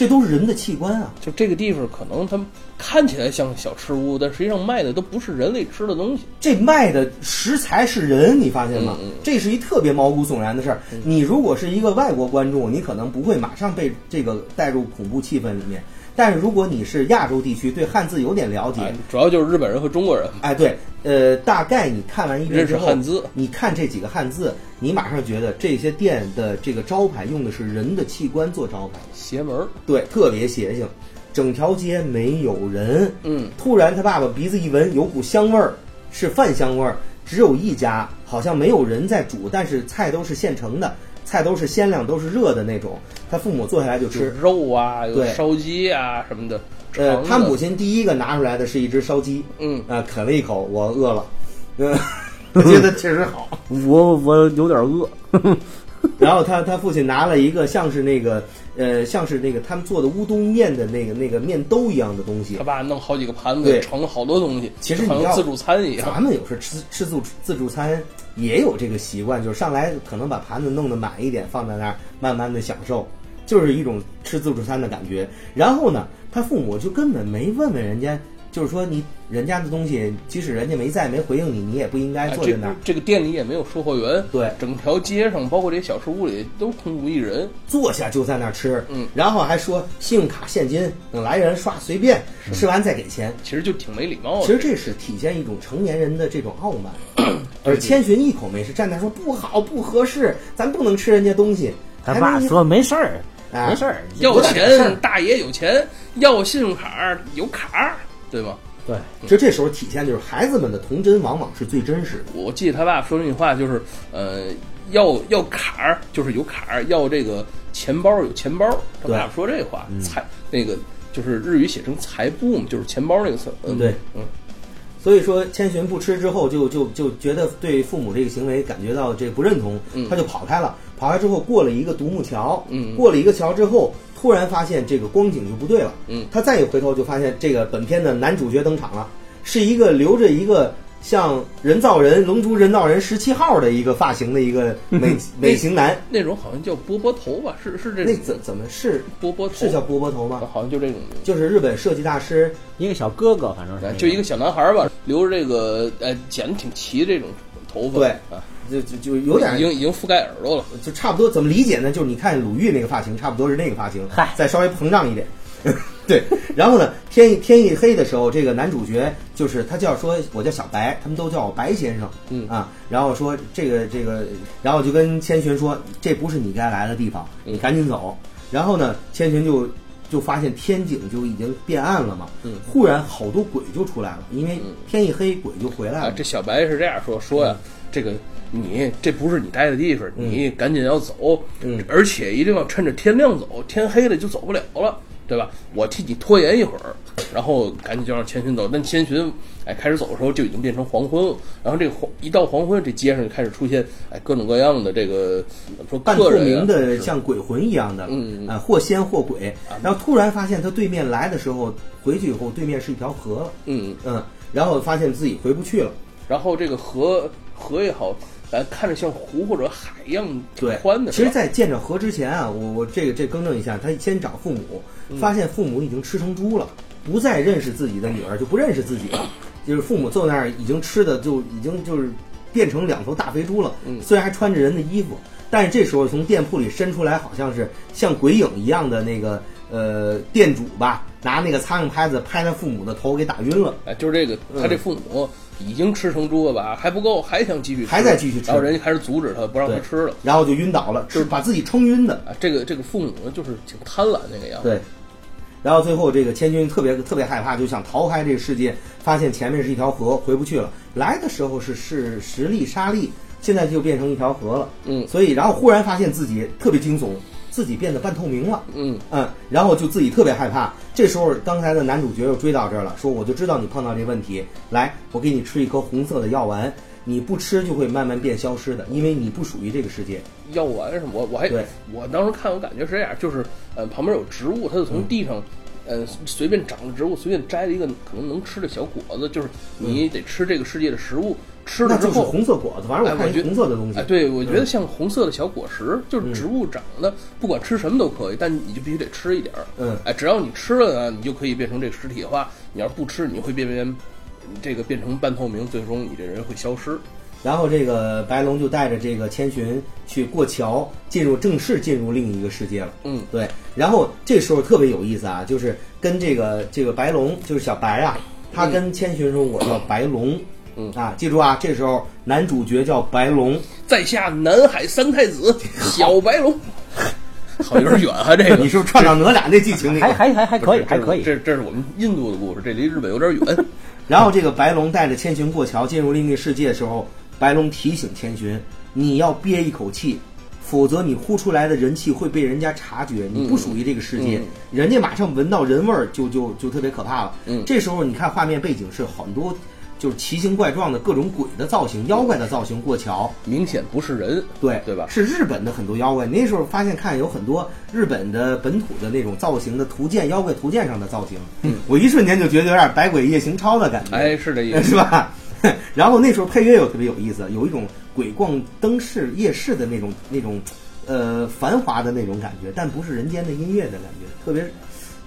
[0.00, 1.12] 这都是人的器官啊。
[1.20, 2.46] 就这个地方可能他们
[2.78, 6.22] 看起来像小吃屋，但实际上卖的都不是人类吃的东西。
[6.40, 8.96] 这卖的食材是人，你发现吗？
[9.02, 10.80] 嗯嗯这是一特别毛骨悚然的事儿。
[11.04, 15.82] 你如果是一个外国观众，你可能不会马上被这个带入恐怖气氛里面。
[16.16, 20.26] 但是如果你是亚洲地区，对汉字有点了解，哎，主要就是日本人和中国人。
[20.40, 30.88] 哎，对，呃，大概你看完一遍之后，认识汉字你看这几个汉字，你马上觉得这些店的这个招牌用的是人的器官做招牌，邪门儿，对，特别邪性。
[31.32, 35.74] 整条街没有人，嗯，突然他爸爸鼻子一闻，有股香味儿，
[36.10, 36.96] 是饭香味儿。
[37.24, 40.92] 只有一家，好像没有人在煮，但是菜都是现成的，
[41.24, 42.98] 菜都是鲜亮，都是热的那种。
[43.30, 44.34] 他父母坐下来就有吃。
[44.40, 46.60] 肉啊，有对烧鸡啊什么的。
[46.96, 51.24] 呃他母亲第一个拿出来的是一只烧鸡，嗯啊、啃了一口，我饿了，
[51.76, 51.96] 嗯，
[52.54, 53.48] 我觉得确实好。
[53.68, 55.08] 我我有点饿。
[56.18, 58.42] 然后他他父亲拿了一个像是那个
[58.74, 66.08] 呃像是那个他们做的乌冬面的那个那个面兜一样的东西他，爸弄好几个盘对子，盛了好多东西，其实你要自助餐一样。
[66.10, 68.02] 咱们有时候吃吃自助自助餐
[68.36, 73.06] 也有这个习惯，就是上来可能把盘子弄得满一点，放在那儿慢慢的享受，
[73.44, 75.28] 就是一种吃自助餐的感觉。
[75.54, 78.18] 然后呢，他父母就根本没问问人家，
[78.52, 82.76] 就是说你人家的东西，即使人家没在没回应你，你也不应该坐在那儿。
[82.84, 87.48] 这个店里也没有售货员，对整条街上，包括这些小吃屋里都空无一人。
[87.68, 92.20] 坐下就在那儿吃，嗯然后还说信用卡、现金，等来人刷随便，
[92.52, 93.32] 吃完再给钱。
[93.44, 94.46] 其实就挺没礼貌的。
[94.46, 96.92] 其实这是体现一种成年人的这种傲慢，
[97.64, 101.72] 而千寻一口没吃，站那说不好不合适，咱不能吃人家东西。
[102.04, 103.20] 他爸说没事儿，
[103.52, 105.84] 哎没事儿，要钱，大爷有钱；
[106.16, 107.96] 要信用卡，有卡儿，
[108.30, 108.56] 对吧？
[108.86, 108.96] 对，
[109.28, 112.32] 就这时候体现就是孩子们的童真往往是最真实的。
[112.34, 114.46] 我记得他爸说那句话就是，呃，
[114.90, 118.66] 要要坎儿就是有坎儿，要这个钱包有钱包。
[119.02, 120.76] 他对爸说这话，财那个
[121.12, 123.52] 就是日语写成财布嘛，就是钱包那个词。
[123.64, 124.22] 嗯，对，嗯，
[124.98, 130.74] 所以说千寻不吃之后就，就就觉得对父母这个行为感觉到这个不认同，嗯他就跑开了。
[130.98, 139.08] 跑开之后过了一个独木桥，嗯过了一个桥之后，突然发现这个光景就不对了，嗯他再一回头就发现这个本片的男主角登场了，
[139.42, 147.56] 是一个留着一个像人造人龙珠人造人十七号的一个发型的一个 美美型男，那种好像叫波波头吧？
[147.64, 149.54] 是是这种那怎怎么是波波头？
[149.54, 150.42] 是叫波波头吗？
[150.52, 150.96] 好像就这种。
[151.24, 157.28] 就是日本设计大师一个小哥哥，反正是就一个小男孩儿吧，留着这个呃剪得挺齐这种
[157.72, 160.64] 头发，对啊，就就就有点已经已经覆盖耳朵了。
[160.82, 161.90] 就差不多，怎么理解呢？
[161.90, 165.26] 就是你看鲁豫那个发型，差不多是那个发型，嗨再稍微膨胀一点。
[166.08, 166.22] 对，
[166.56, 174.24] 然后呢，天一天一黑的时候，这个男主角就是他叫说，我叫小白，他们都叫我白先生，嗯啊，然后说这个这个，
[174.62, 178.16] 然后就跟千寻说，这不是你该来的地方，嗯你赶紧走。
[178.50, 179.68] 然后呢，千寻就
[180.10, 182.26] 就发现天井就已经变暗了嘛。
[182.42, 187.54] 嗯忽然好多鬼就出来了，因为天一黑，鬼就回来了。，啊这小白是这样说说呀，
[187.92, 188.14] 这个
[188.50, 191.82] 你这不是你待的地方，你赶紧要走，嗯。
[191.88, 195.50] 而且一定要趁着天亮走，天黑了就走不了了，对吧？
[195.74, 196.94] 我替你拖延一会儿，
[197.32, 198.68] 然后赶紧就让千寻走。
[198.72, 199.32] 但千寻
[199.64, 205.44] 哎开始走的时候就已经变成黄昏了，然后这个黄一到黄昏，这街上就开始出现哎各种各样的这个
[205.88, 209.54] 说半透明的，像鬼魂一样的，嗯嗯啊，或仙或鬼。
[209.82, 214.20] 然后突然发现他对面来的时候，回去以后对面是一条河，嗯，嗯，
[214.52, 215.92] 然后发现自己回不去了，
[216.26, 218.16] 然后这个河河也好，
[218.52, 226.68] 哎看着像湖或者海一样挺对宽的，其实，在见着河之前啊，我我这个这更正一下，他先找父母，嗯发现父母已经吃成猪了，
[227.04, 229.28] 不再认识自己的女儿，就不认识自己了，
[229.66, 232.10] 就是父母坐那儿已经吃的就已经就是
[232.52, 235.16] 变成两头大肥猪了，嗯虽然还穿着人的衣服，
[235.48, 243.74] 但是这时候从店铺里伸出来，好像是像鬼影一样的那个呃店主吧，拿那个苍蝇拍子拍他父母的头给打晕了。
[243.84, 245.28] 哎，就是这个，他这父母
[245.66, 250.14] 已经吃成猪了吧，还不够，还想继续吃，还在继续吃然后人家开始阻止他，不让他吃了。
[250.22, 252.14] 然后就晕倒了，就是把自己撑晕的。
[252.26, 254.68] 啊，这个这个父母，就是挺贪婪那个样子。
[254.68, 254.80] 对，
[255.62, 260.70] 然后最后这个千钧特别特别害怕，就想逃开这个世界，发现前面是一条河，回不去了。
[260.94, 264.68] 来的时候是是实力沙粒，现在就变成一条河了。
[264.86, 267.10] 嗯所以然后忽然发现自己特别惊悚，
[267.60, 268.62] 自己变得半透明了。
[268.74, 270.72] 嗯，嗯，然后就自己特别害怕。
[270.94, 276.72] 这时候，刚才的男主角又追到这儿了，说：“我就知道你碰到这问题，来，我给你吃一颗红色的药丸，
[277.04, 280.22] 你不吃就会慢慢变消失的，因为你不属于这个世界。
[280.52, 283.44] 药丸什么，我我还对我当时看我感觉是这样，就是
[283.74, 285.42] 呃旁边有植物，它就从地上。
[285.86, 293.98] 呃，随便长的植物，随便摘了一个可能能吃的小果子，就是你得吃这个世界的食物，吃了之后，红色果子，反正我看一哎我觉得红色的东西。
[293.98, 299.64] 哎，对，我觉得像红色的小果实，就是植物长的，不管吃什么都可以，但你就必须得吃一点儿。
[299.78, 303.96] 嗯哎，只要你吃了呢，你就可以变成这个实体化；你要是不吃，你会变变
[304.60, 306.98] 这个变成半透明，最终你这人会消失。
[307.42, 312.92] 然后这个白龙就带着这个千寻去过桥，进入正式进入另一个世界了。
[313.04, 313.48] 嗯，对。
[313.74, 318.18] 然后这时候特别有意思啊，就是跟这个这个白龙，就是小白啊，
[318.52, 320.40] 他跟千寻说：“我叫白龙。”嗯
[320.94, 326.58] 啊，记住啊，这时候男主角叫白龙，在下南海三太子小白龙，
[327.64, 328.56] 好有点远啊，这个。
[328.62, 330.12] 你是不是串上哪吒那剧情里还？
[330.12, 331.22] 还还还可以，还可以。
[331.22, 333.64] 这这是我们印度的故事，这离日本有点远。
[334.08, 337.06] 然后这个白龙带着千寻过桥进入另一个世界的时候，
[337.38, 338.60] 白龙提醒千寻
[338.92, 340.18] ：“你要憋一口气，
[340.60, 344.44] 否则你呼出来的人气会被人家察觉，你不属于这个世界，嗯。
[344.72, 347.32] 人家马上闻到人味儿，就就就特别可怕了。
[347.46, 347.62] 嗯。
[347.64, 349.56] 这时候你看画面背景是很多
[350.00, 356.26] 就是奇形怪状的各种鬼的造型、妖怪的造型过桥，明显不是人，对对吧是日本的很多妖怪。
[356.26, 364.82] 那时候发现看有很多日本的本土的那种造型的图鉴、妖怪图鉴上的造型，嗯，我一瞬间就觉得有点《百鬼夜行超》的感觉，哎，是这意思。
[364.88, 365.34] 是吧？
[365.94, 370.58] 然后那时候配乐又特别有意思，有一种鬼逛灯市、夜市的那种那种
[371.06, 374.66] 呃繁华的那种感觉，但不是人间的音乐的感觉，特别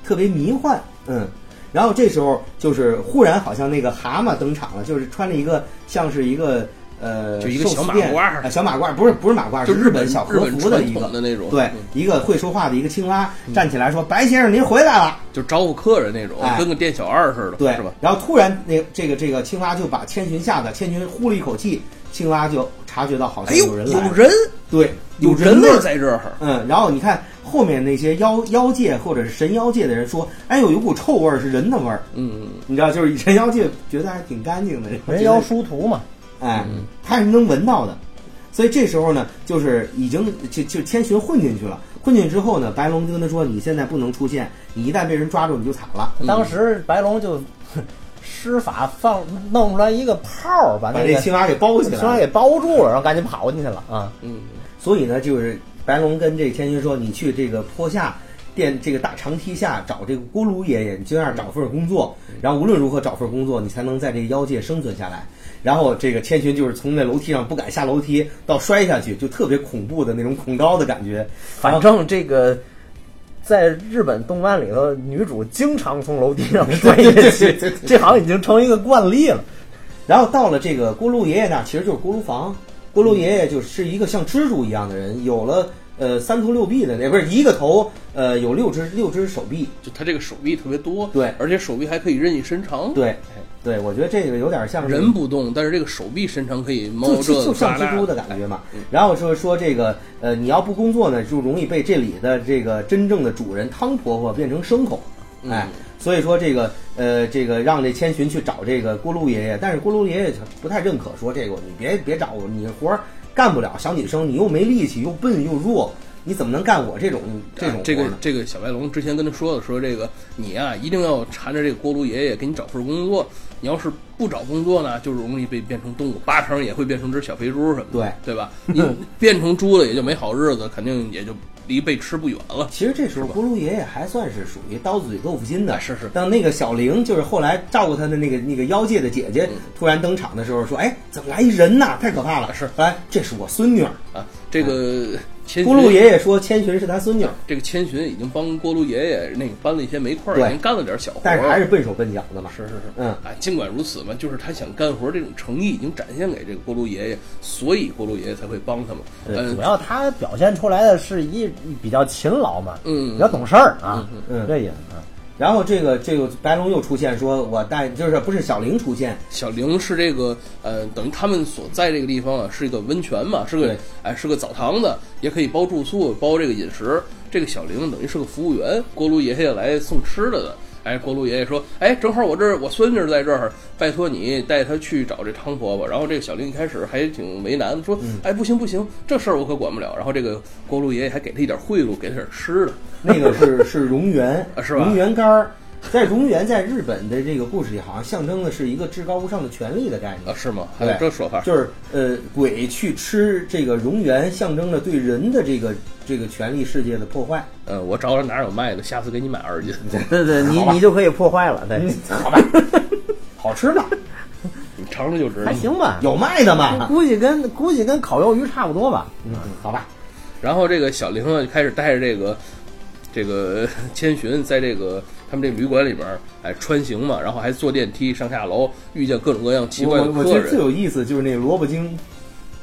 [0.04, 1.28] 特别迷幻，嗯。
[1.74, 6.66] 然后这时候就是忽然好像那个蛤蟆登场了，就是穿着一个像是一个
[7.02, 17.92] 呃就一个小马褂小马褂儿不是不是马褂儿，就是日本小和服的一个的那种对嗯，一个会说话的一个青蛙站起来说：“白先生您回来了。”就招呼客人那种，哎跟个店小二似的，对，是吧？？
[18.00, 21.82] 然后突然那这个这个青蛙就把千寻吓得，千寻呼了一口气，
[22.12, 24.30] 青蛙就察觉到好像有人来，有人，
[24.70, 26.22] 对，有人在这儿。
[26.40, 36.02] 嗯，然后你看后面那些妖妖界或者是神妖界的人说，哎呦，有股臭味儿是人的味儿，嗯，你知道，就是神妖界觉得还挺干净的，人妖殊途嘛，
[36.40, 36.66] 哎，
[37.04, 37.98] 他是能闻到的，
[38.52, 41.80] 所以这时候呢，就是已经就就千寻混进去了。
[42.04, 46.14] 混进去之后呢，白龙就跟他说：“你现在不能出现，你一旦被人抓住，你就惨了。
[46.28, 47.42] 当时白龙就
[48.22, 54.12] 施法放弄出来一个泡儿，把那个把这青蛙给包起来，青蛙给包住了，然后赶紧跑进去了啊！
[54.22, 54.42] 嗯，
[54.78, 58.16] 所以呢，就是白龙跟这千寻说：“你去这个坡下
[58.56, 65.26] 电这个大长梯下找这个锅炉爷爷，你就那儿找份工作，然后无论如何找份工作，你才能在这个妖界生存下来。”
[65.64, 71.26] 然后这个千寻就是从那楼梯上不敢下楼梯，到摔下去，就特别恐怖的那种恐高的感觉。
[71.60, 72.58] 反正这个
[73.42, 77.56] 在日本动漫里头，女主经常从楼梯上摔下去，
[77.88, 79.42] 这好像已经成一个惯例了。
[80.06, 82.54] 然后到了这个锅炉爷爷那儿，其实就是锅炉房。
[82.94, 91.34] 锅炉爷爷就是一个像蜘蛛一样的人，有了呃三头六臂的那不是一个头呃有六只六只手臂，就他这个手臂特别多，对。
[91.40, 93.16] 而且手臂还可以任意伸长，对。
[93.64, 98.60] 对，我觉得这个有点像人不动，但是这个手臂伸长可以猫就这就就像蜘蛛的感觉嘛。
[98.92, 105.02] 然后说说这个呃，你要不工作呢，就容易被这里的这个真正的主人汤婆婆变成牲口，
[105.50, 105.68] 哎，
[106.00, 112.98] 所以说这个呃，这个让这千寻去找这个锅炉爷爷，但是锅炉爷爷不太认可，说这个你别别找我，你活
[113.34, 115.94] 干不了，小女生你又没力气，又笨又弱，
[116.24, 117.22] 你怎么能干我这种
[117.56, 123.28] 这种这个这个小白龙之前跟他说的，说这个你啊一定要缠着这个锅炉爷爷给你找份工作，
[123.60, 128.52] 你要是不找工作呢，就是容易被变成动物，八成也会变成只小肥猪什么的，对对吧？
[128.68, 128.82] 你
[129.20, 131.34] 变成猪了也就没好日子，肯定也就
[131.68, 132.68] 离被吃不远了。
[132.72, 141.98] 其实这时候锅炉爷爷还算是属于刀子嘴豆腐心的，哎是是当那个小玲就是后来照顾他的那个那个妖界的姐姐嗯突然登场的时候，说：“哎，怎么来一人呐？
[142.00, 143.92] 太可怕了！”是哎，这是我孙女儿。
[144.14, 152.50] 啊，这个千咕噜寻爷爷说千寻是他孙女儿，这个千寻已经帮锅炉爷爷那个搬了一些煤块已经干了点小活儿，但是还是笨手笨脚的嘛。
[152.56, 153.08] 是是是，嗯。
[153.08, 159.02] 啊，尽管如此嘛，就是他想干活这种诚意已经展现给这个锅炉爷爷，所以锅炉爷爷才会帮他嘛。
[159.28, 161.50] 嗯主，要他表现出来的是一
[161.82, 163.14] 比较勤劳嘛，嗯。
[163.14, 165.04] 比较懂事儿啊，嗯这意思啊。
[165.38, 177.02] 然后这个这个白龙又出现，说我带就是不是小玲出现，小玲是这个呃，等于他们所在这个地方啊，是一个温泉嘛，是个对哎是个澡堂子，也可以包住宿，包这个饮食。
[177.32, 180.56] 这个小玲等于是个服务员，锅炉爷爷来送吃的的。
[180.84, 192.74] 哎，锅炉爷爷说：“哎，正好我这儿我孙女儿在这儿，拜托你带她去找这汤婆婆。”然后这个小玲一开始还挺为难的，说：“嗯哎，不行不行，这事儿我可管不了。”然后这个锅炉爷爷还给他一点贿赂，给他点吃的。
[193.02, 194.22] 那个是是蝾螈
[194.56, 195.52] 啊，是吧蝾螈干儿。
[195.92, 200.38] 在蝾螈在日本的这个故事里，好像象征的是一个至高无上的权力的概念啊，。
[200.38, 200.68] 是吗？
[200.80, 201.42] 还有这说法？
[201.42, 205.74] 就是呃，鬼去吃这个蝾螈，象征着对人的这个
[206.06, 207.46] 这个权力世界的破坏。
[207.66, 209.74] 呃，我找找哪儿有卖的，下次给你买二斤。
[210.10, 212.40] 对对，你你就可以破坏了，对，好吧，
[213.38, 213.86] 好吃吗？
[214.76, 215.46] 你尝尝就知道。
[215.46, 216.88] 还行吧，有卖的吗？
[216.88, 219.06] 估计跟估计跟烤鱿鱼差不多吧。
[219.26, 219.86] 嗯，好吧。
[220.42, 222.36] 然后这个小玲呢，就开始带着这个
[223.14, 225.02] 这个千寻在这个
[225.34, 226.08] 他们这旅馆里边
[226.44, 230.60] 哎穿行嘛，然后还坐电梯上下楼，遇见各种各样奇怪的客我我觉得最。
[230.60, 231.98] 有意思就是那萝卜精，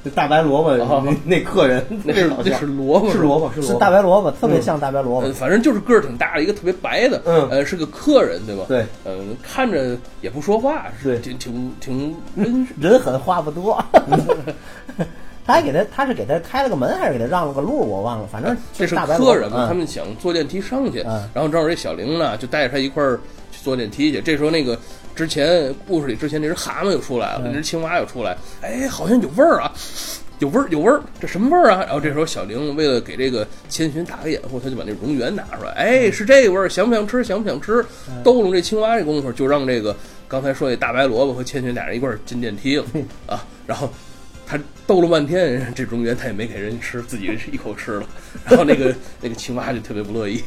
[0.04, 5.32] 那大白萝卜啊 那那客人，那是那是萝卜是萝卜是大白萝卜，特别像大白萝卜呃，。
[5.32, 8.64] 反正就是个儿挺大的一个特别白的，嗯呃，是个客人对吧？
[8.68, 13.84] 对，嗯、看着也不说话，是对挺挺挺 人人狠话不多。
[15.50, 17.78] 他还给他，他是给他开了个门，还是给他让了个路？
[17.78, 23.18] 我忘了，反正这是客人嘛，嗯他们想坐电梯上去，嗯然后正好这小玲呢就带着他一块儿
[23.50, 24.20] 去坐电梯去。
[24.20, 24.78] 这时候那个
[25.16, 29.72] 之前故事里之前那只蛤蟆又出来了，那只青蛙又出来，哎，好像有味儿啊。
[30.40, 31.80] 有味儿，有味儿，这什么味儿啊？
[31.84, 37.22] 然后这时候小玲为了给这个千寻打个掩护，他就把那蝾螈拿出来，哎，是这个味儿，想不想吃？
[37.22, 37.84] 想不想吃？
[38.24, 39.94] 逗弄这青蛙这功夫，就让这个
[40.26, 42.84] 刚才说那大白萝卜和千寻俩人一块儿进电梯了
[43.28, 43.44] 啊。
[43.66, 43.90] 然后
[44.50, 48.08] 他逗了半天， 这中间他也没给人吃，自己一口吃了。
[48.44, 50.42] 然后那个 那个青蛙就特别不乐意。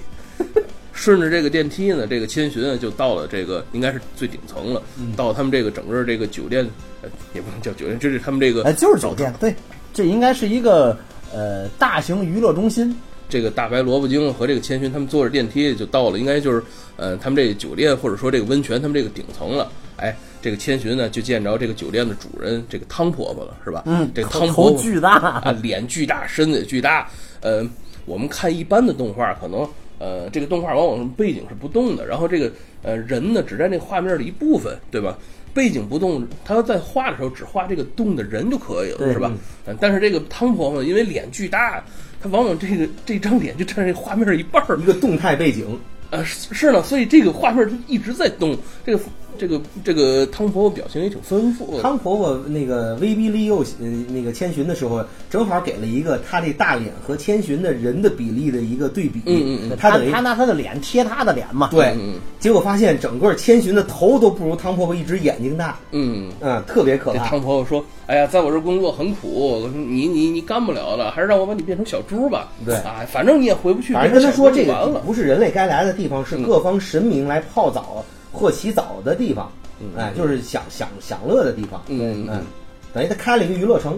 [0.91, 4.81] 顺着这个电梯呢，这个千寻啊就到了这个应该是最顶层了，
[5.15, 6.67] 到他们这个整个这个酒店，
[7.01, 9.55] 呃，也不能叫酒店，这是他们这个哎，就是酒店，对，
[9.93, 10.95] 这应该是一个
[11.33, 12.95] 呃大型娱乐中心。
[13.29, 16.61] 这个大白萝卜精和这个千寻他们坐着电梯就到了，应该就是
[16.97, 19.71] 呃他们这个酒店或者说这个温泉他们这个顶层了。
[19.97, 23.84] 哎，这个千寻呢就见着这个酒店的主人这个汤婆婆了，是吧？
[23.86, 27.10] 嗯，这个汤婆婆头巨大，啊，脸巨大，身子也巨大。
[27.39, 27.65] 呃，
[28.06, 29.65] 我们看一般的动画，可能
[29.99, 32.51] 呃，这个动画往往背景是不动的，然后这个
[32.82, 35.17] 呃人呢只占这画面的一部分，对吧？
[35.53, 39.32] 背景不动，他在画的时候只画这个动的人就可以了，是吧？
[39.65, 41.82] 嗯，但是这个汤婆婆因为脸巨大，
[42.21, 45.79] 她往往这个这张脸就占这画面一半儿一，个动态背景，
[46.10, 48.99] 呃，是是呢，所以这个画面它一直在动，这个
[49.37, 51.79] 这个这个汤婆婆表情也挺丰富。
[51.81, 59.21] 汤婆婆那个威逼利诱呃那个千寻的时候，正好给了一个她这大脸和千寻的人的比例的一个对比。
[59.25, 61.69] 嗯嗯嗯他她等于他拿她的脸贴她的脸嘛。
[61.71, 67.41] 对嗯，结果发现整个千寻的头都不如汤婆婆一只眼睛大，嗯，嗯，特别可怕汤。
[67.41, 72.51] 婆婆说：“哎呀，在我这工作很苦，你你你干不了了，还是让我把你变成小猪吧。
[72.65, 73.93] 对啊，反正你也回不去。
[73.93, 75.01] 反正跟他说，这个。
[75.05, 79.49] 不是人类该来的地方，是嗯各方神明来泡澡或洗澡的地方。
[79.79, 81.81] 嗯哎，就是享享享乐的地方。
[81.88, 82.43] 嗯嗯，
[82.93, 83.97] 等于他开了一个娱乐城。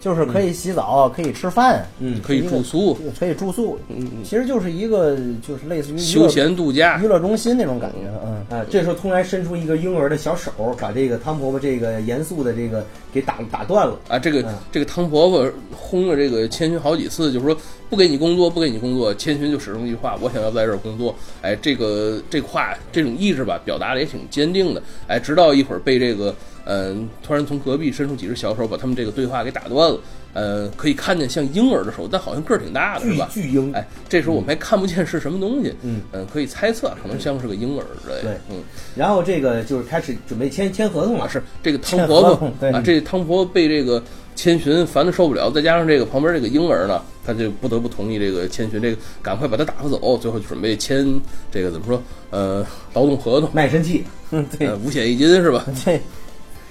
[0.00, 5.16] 就是可以洗澡，可以吃饭，嗯可以住宿，可以住宿，嗯，其实就是一个
[5.46, 7.06] 就是类似于休闲度假娱。
[7.06, 8.36] 乐中心那种感觉，嗯。
[8.58, 13.98] 啊，这时候突然伸出一个婴儿的小手，把这个汤婆婆这个严肃的这个给打打断了。
[14.08, 17.56] 啊，这个嗯这个汤婆婆轰了这个千寻好几次，就说
[17.90, 19.12] 不给你工作，不给你工作。
[19.14, 21.12] 千寻就始终一句话：我想要在这儿工作。
[21.42, 24.82] 哎，这个这话这种意志吧，表达的也挺坚定的。
[25.08, 26.32] 哎，直到一会儿被这个
[26.66, 29.98] 嗯、突然从隔壁伸出几只小手，把他们这个对话给打断了。
[30.34, 33.26] 呃，可以看见像婴儿的手，但好像个儿挺大的，是吧？
[33.32, 38.22] 巨婴，哎，这时候我们还看不见是什么东西，嗯可以猜测可能像是个婴儿之类的。
[38.22, 38.62] 对嗯，
[38.94, 41.30] 然后这个就是开始准备签签合同啊，了。
[41.30, 44.02] 是这个汤婆婆啊，这汤婆婆被这个
[44.34, 51.18] 千寻烦的受不了，再加上这个旁边这个婴儿呢，他就不得不同意这个千寻这个赶快把他打发走，最后就准备签
[51.50, 52.62] 这个怎么说呃
[52.92, 55.64] 劳动合同，卖身契， 嗯，对呃五险一金是吧？
[55.82, 55.98] 对，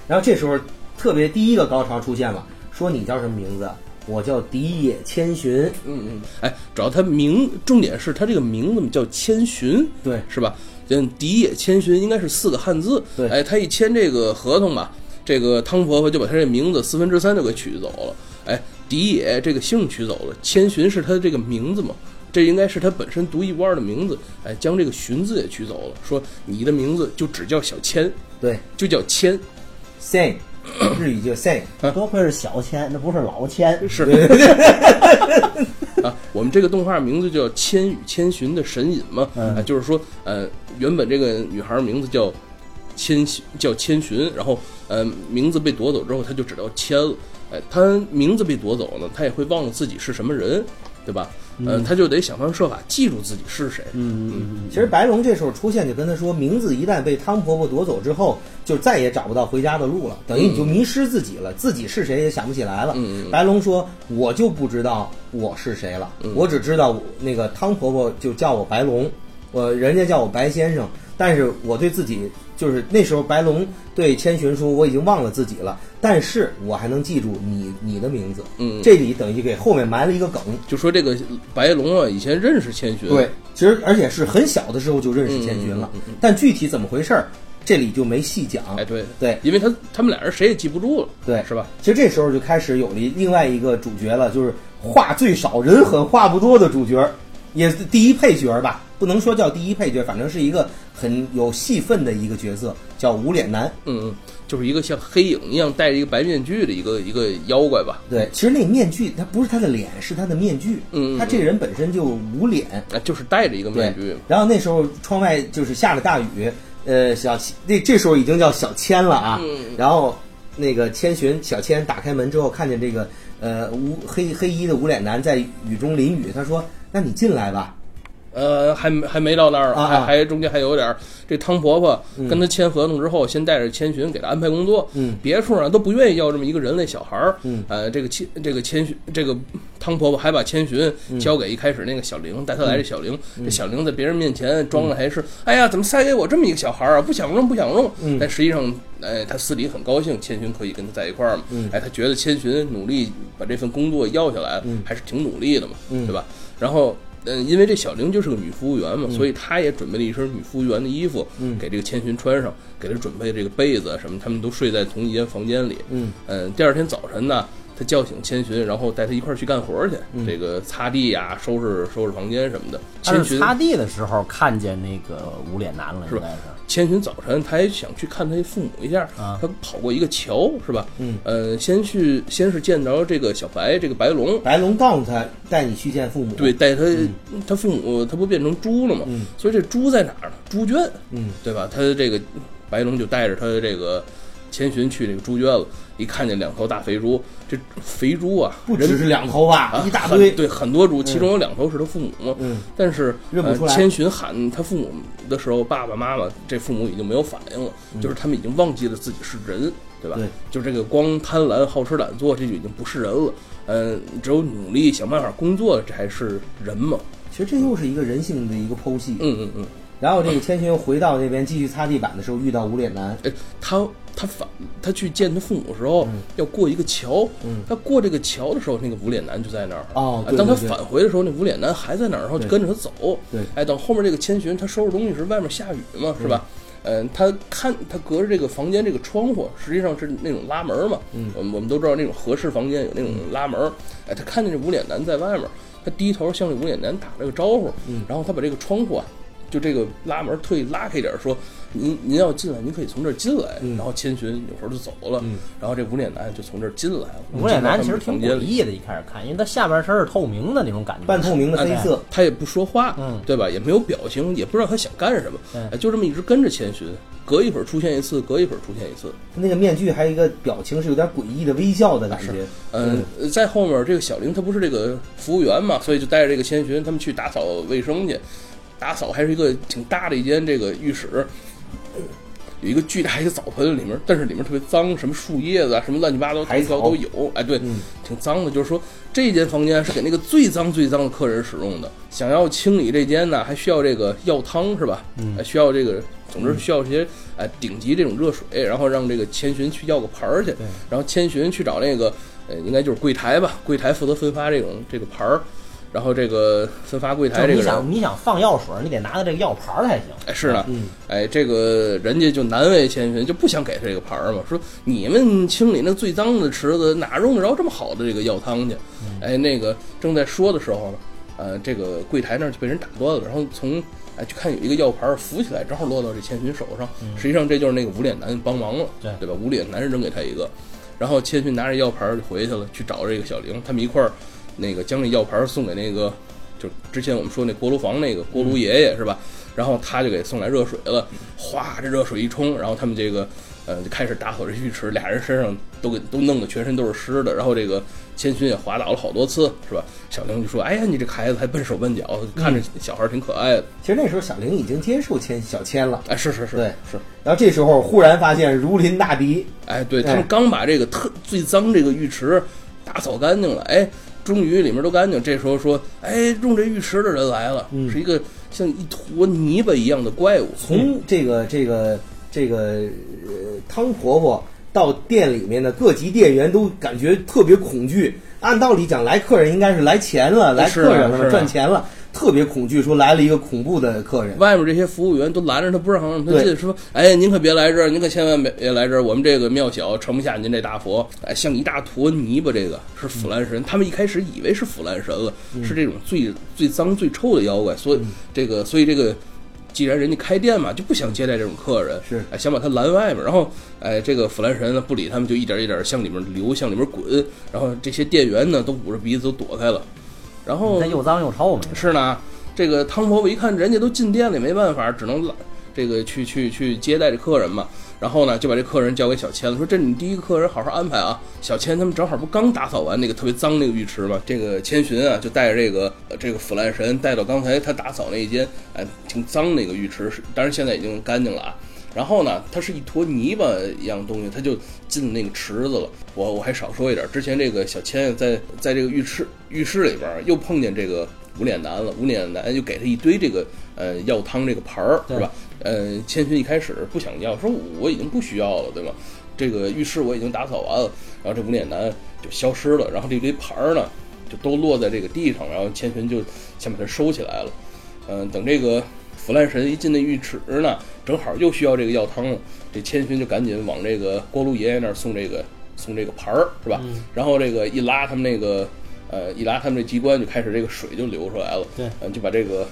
[0.07, 0.57] 然后这时候
[0.97, 3.69] 特别第一个高潮出现了，说你叫什么名字？
[4.07, 5.63] 我叫荻野千寻。
[5.83, 10.55] 嗯嗯，哎，主要他名重点是他这个名字叫千寻，对，是吧？
[10.89, 13.03] 嗯，荻野千寻应该是四个汉字。
[13.17, 14.91] 对哎，他一签这个合同吧，
[15.25, 18.15] 这个汤婆婆就把他这名字四分之三就给取走了。
[18.45, 21.95] 哎，荻野这个姓取走了，千寻是他这个名字嘛？
[22.31, 24.15] 这应该是他本身独一无二的名字。
[24.43, 29.39] 哎，将这个寻字也取走了，说你的名字就只叫小千，对就叫千。
[30.05, 30.35] ，Sen，
[30.99, 31.61] 日语叫 Sen。
[31.93, 33.89] 多亏是小千，那不是老千。
[33.89, 34.03] 是
[36.03, 39.27] 啊，我们这个动画名字叫《千与千寻的神隐》嘛，
[39.65, 40.47] 就是说，呃，
[40.77, 42.31] 原本这个女孩名字叫
[42.95, 47.15] 千寻，叫千寻，然后呃，名字被夺走之后，她就只叫千了。
[47.51, 50.63] 哎，她名字被夺走了，她也会忘了自己是什么人，
[51.05, 51.27] 对吧？
[51.57, 53.83] 嗯，他就得想方设法记住自己是谁。
[53.93, 54.33] 嗯嗯。
[54.35, 62.93] 嗯其实白龙这时候出现，就跟他说，名字一旦被汤婆婆夺走之后，就再也找不到回家的路了，等于你就迷失自己了，自己是谁也想不起来了。
[62.95, 63.31] 嗯嗯嗯。
[63.31, 69.09] 白龙说：“我就不知道我是谁了，我只知道那个汤婆婆就叫我白龙，
[69.51, 70.87] 我人家叫我白先生，
[71.17, 78.43] 但是我对自己就是那时候白龙对千寻说我已经忘了自己了，但是我还能记住你你的名字。
[78.57, 80.41] 嗯这里等于给后面埋了一个梗。
[80.67, 81.17] 就说这个
[81.53, 87.27] 白龙啊，以前认识千寻，对，其实而且是很小的时候就认识千寻了，嗯嗯嗯嗯但具体怎么回事儿，
[87.63, 88.63] 这里就没细讲。
[88.77, 91.67] 哎，对对因为他他们俩人谁也记不住了，对是吧？
[91.81, 97.09] 其实这时候就开始有了另外一个主角了，就是话最少、人狠话不多的主角，
[97.53, 103.71] 也是第一配角吧，不能说叫第一配角，反正是一个很有戏份的一个角色，叫无脸男。
[103.85, 104.15] 嗯嗯，
[104.47, 108.01] 就是一个像黑影一样戴着一个白面具的一个一个妖怪吧。
[108.09, 110.75] 对，其实那面具他不是他的脸，是他的面具。
[110.91, 112.65] 嗯嗯他这个人本身就无脸。
[112.91, 116.51] 啊，就是戴着一个面具，，然后那时候窗外就是下着大雨，
[116.85, 117.37] 呃，小
[117.67, 119.39] 那这时候已经叫小千了啊。
[119.43, 120.17] 嗯然后
[120.55, 123.09] 那个千寻小千打开门之后，看见这个
[123.41, 127.75] 呃无黑黑衣的无脸男在雨中淋雨，他说：“那你进来吧。
[128.35, 130.97] 呃，还没还没到那儿，还还中间还有点儿。
[131.27, 135.15] 这汤婆婆跟他签合同之后，先带着千寻给他安排工作，嗯。
[135.23, 137.63] 别处啊都不愿意要这么一个人类小孩儿，嗯。
[137.67, 139.35] 呃，这个千这个千寻这个
[139.79, 141.19] 汤婆婆还把千寻嗯。
[141.19, 147.01] 交给一开始那个小玲，带他来这小玲，这小玲在别人面前装的还是，哎呀，怎么塞给我这么一个小孩儿啊？
[147.01, 148.19] 不想用，不想用，嗯。
[148.19, 148.71] 但实际上，
[149.01, 151.67] 哎，他私底很高兴，千寻可以跟他在一块儿嘛，嗯。
[151.71, 154.83] 哎，他觉得千寻努力把这份工作要下来，嗯。
[154.85, 156.05] 还是挺努力的嘛，嗯。
[156.05, 156.23] 对吧？
[156.59, 161.57] 然后，嗯，因为这小玲就是个女服务员嘛，所以她也准备了一身女服务员的衣服，嗯。
[161.59, 165.77] 给这个千寻穿上，给她准备这个被子啊什么，他们都睡在同一间房间里。
[165.89, 166.11] 嗯。
[166.27, 167.47] 嗯，第二天早晨呢，
[167.77, 172.79] 他叫醒千寻，然后带他一块儿去干活去，嗯这个擦地呀、收拾收拾房间什么的。
[173.03, 176.27] 他千寻是擦地的时候看见那个无脸男了，是吧。
[176.67, 180.87] 千寻早晨他也想去看他父母一下，啊他跑过一个桥，是吧？
[180.97, 186.33] 嗯，呃，先去先是见着这个小白，这个白龙，白龙告诉他带你去见父母。
[186.33, 186.83] 对，，带他、
[187.45, 189.03] 他父母，他不变成猪了吗？
[189.07, 190.35] 嗯所以这猪在哪儿呢？
[190.49, 191.69] 猪圈，嗯对吧？
[191.71, 192.19] 他这个
[192.67, 194.03] 白龙就带着他的这个
[194.49, 195.67] 千寻去这个猪圈了，
[195.97, 200.31] 一看见两头大肥猪，这肥猪啊，不只是两头吧，啊一大堆。
[200.31, 202.11] 对，很多猪，其中有两头是他父母
[202.75, 204.91] 但是呃认不出来千寻喊他父母
[205.29, 207.71] 的时候，爸爸妈妈这父母已经没有反应了，
[208.01, 209.71] 就是他们已经忘记了自己是人，
[210.01, 210.17] 对吧？
[210.17, 213.33] 对就这个光贪婪、好吃懒做，这就已经不是人了。
[213.67, 216.99] 嗯、只有努力想办法工作，这还是人嘛？
[217.31, 219.17] 其实这又是一个人性的一个剖析。
[219.19, 219.65] 嗯嗯嗯。
[220.05, 223.17] 然后这个千寻回到那边继续擦地板的时候，遇到无脸男。
[223.23, 223.83] 哎，他
[224.15, 224.47] 他反
[224.79, 227.27] 他去见他父母的时候，要过一个桥。
[227.43, 229.83] 嗯他过这个桥的时候，那个无脸男就在那儿。
[229.95, 233.17] 哦当他返回的时候，那无脸男还在那儿，然后就跟着他走。
[233.31, 236.45] 对哎，等后面这个千寻他收拾东西时，外面下雨嘛，是吧？
[236.83, 240.99] 嗯，他看他隔着这个房间这个窗户，实际上是那种拉门嘛。
[241.13, 243.59] 嗯我们我们都知道那种合适房间有那种拉门。
[244.07, 245.47] 哎，他看见这无脸男在外面，
[245.83, 247.73] 他低头向这无脸男打了个招呼。
[247.87, 249.05] 嗯然后他把这个窗户啊，
[249.55, 251.35] 就这个拉门特意拉开一点儿，说
[251.71, 253.59] 您您要进来，您可以从这儿进来。
[253.61, 257.21] 嗯然后千寻有时候就走了，嗯然后这无脸男就从这儿进来了。
[257.31, 263.49] 无脸男其实挺诡异的，一开始看，因为他下半身是透明的那种感觉，半透明的黑色，他也不说话，嗯对吧？
[263.49, 266.87] 也没有表情，也不知道他想干什么，就这么一直跟着千寻，
[267.25, 269.13] 隔一会儿出现一次，隔一会儿出现一次。
[269.35, 272.45] 那个面具还有一个表情是有点诡异的微笑的感觉。
[272.71, 278.19] 嗯，呃在后面这个小玲她不是这个服务员嘛，所以就带着这个千寻他们去打扫卫生去，
[278.79, 281.25] 打扫还是一个挺大的一间这个浴室。
[282.61, 287.31] 有一个巨大一个澡盆里面，但是里面特别脏，什么树叶子啊，什么乱七八糟海草藤条都有。
[287.35, 288.49] 哎，对，嗯挺脏的。
[288.49, 288.81] 就是说，
[289.13, 291.91] 这间房间是给那个最脏最脏的客人使用的。
[292.09, 295.03] 想要清理这间呢，还需要这个药汤是吧？
[295.17, 296.01] 嗯还需要这个，
[296.31, 297.05] 总之需要这些
[297.37, 300.55] 哎顶级这种热水，然后让这个千寻去要个盆儿去，
[300.89, 302.11] 然后千寻去找那个
[302.47, 305.39] 呃，应该就是柜台吧，柜台负责分发这种这个盆儿，
[305.95, 310.07] 然后这个分发柜台这个你想，你想放药水，你得拿着这个药盘儿才行。
[310.25, 318.75] 哎，是呢，嗯哎，这个人家就难为千寻，就不想给他这个牌儿嘛，说你们清理那最脏的池子，哪用得着这么好的这个药汤去？
[319.21, 320.97] 哎，那个正在说的时候呢，
[321.37, 323.81] 呃，这个柜台那儿就被人打断了，然后从
[324.17, 329.33] 哎就看有一个药牌儿浮起来，正好落到这千寻手上，实际上这就是那个无脸男帮忙了，对对吧？
[329.33, 330.49] 无脸男扔给他一个，
[330.99, 334.11] 然后千寻拿着药牌儿就回去了，去找这个小玲，他们一块儿
[334.57, 336.13] 那个将这药牌儿送给那个。
[336.57, 339.19] 就之前我们说那锅炉房那个锅炉爷爷是吧？
[339.57, 341.05] 然后他就给送来热水了，
[341.37, 343.27] 哗，这热水一冲，然后他们这个
[343.65, 347.83] 呃就开始打扫这浴池，俩人身上都给都弄得全身都是湿的，然后这个
[348.15, 349.83] 千寻也滑倒了好多次，是吧？
[350.09, 353.65] 小玲就说：“哎呀，你这孩子还笨手笨脚，看着小孩挺可爱的。
[353.81, 362.41] 其实那时候小玲已经接受千小千了，哎，是是是，对是，然后这时候忽然发现如临大敌，哎，对哎他们刚把这个特最脏这个浴池
[362.85, 363.89] 打扫干净了，哎，
[364.25, 365.23] 终于里面都干净。
[365.23, 368.21] 这时候说，哎，用这浴池的人来了，嗯是一个
[368.51, 370.47] 像一坨泥巴一样的怪物。
[370.57, 371.97] 从这个这个
[372.31, 372.57] 这个
[373.25, 373.31] 呃
[373.69, 378.19] 汤婆婆到店里面的各级店员都感觉特别恐惧。
[378.41, 384.39] 按道理讲，来客人应该是来钱了，来客人了，赚钱了，特别恐惧，说来了一个恐怖的客人。
[384.39, 386.45] 外面这些服务员都拦着他，不让让他对。
[386.45, 391.05] 进，说：“哎，您可别来这儿，您可千万别来这儿，我们这个庙小，盛不下您这大佛。
[391.21, 393.61] 哎，像一大坨泥巴，这个是腐烂神。
[393.63, 397.99] 他们一开始以为是腐烂神了，是这种最最脏最臭的妖怪，所以
[398.33, 399.13] 这个，所以这个。”
[399.75, 402.23] 既然人家开店嘛，就不想接待这种客人，是。
[402.31, 403.51] 哎，想把他拦外面，然后
[403.81, 407.03] 哎，这个腐烂神呢不理他们，就一点一点向里面流，向里面滚，
[407.51, 409.81] 然后这些店员呢都捂着鼻子都躲开了，
[410.45, 411.61] 然后又脏又臭嘛。
[411.73, 412.17] 是呢，
[412.55, 415.33] 这个汤婆婆一看人家都进店里，没办法，只能拉
[415.73, 417.67] 这个去去去接待这客人嘛。
[417.97, 421.19] 然后呢，就把这客人交给小千了，说这是你第一个客人，好好安排啊。
[421.41, 431.55] 小千他们正好不刚打扫完那个特别脏那个浴池嘛，这个千寻啊就带着这个呃这个腐烂神带到刚才他打扫那一间哎挺脏那个浴池，是当然现在已经干净了啊。
[431.95, 433.45] 然后呢，它是一坨泥巴
[433.79, 434.57] 一样东西，它就
[434.89, 435.89] 进那个池子了。
[436.13, 441.07] 我我还少说一点，之前这个小千在在这个浴室浴室里边儿又碰见这个
[441.39, 445.31] 无脸男了，无脸男又给他一堆这个呃药汤这个盘儿，是吧？
[445.59, 448.93] 呃，千寻一开始不想要，说我已经不需要了，对吧？
[449.37, 450.91] 这个浴室我已经打扫完了，
[451.23, 451.89] 然后这无脸男
[452.21, 453.89] 就消失了，然后这堆盘儿呢
[454.29, 456.21] 就都落在这个地上，然后千寻就
[456.59, 457.51] 先把它收起来了。
[458.07, 458.83] 嗯、等这个
[459.17, 462.37] 腐烂神一进那浴池呢，正好又需要这个药汤了，
[462.73, 465.45] 这千寻就赶紧往这个锅炉爷爷那儿送这个
[465.77, 466.81] 送这个盘儿，是吧？
[467.13, 468.67] 然后这个一拉他们那个
[469.09, 472.67] 呃一拉他们这机关，就开始这个水就流出来了，对嗯，就把这个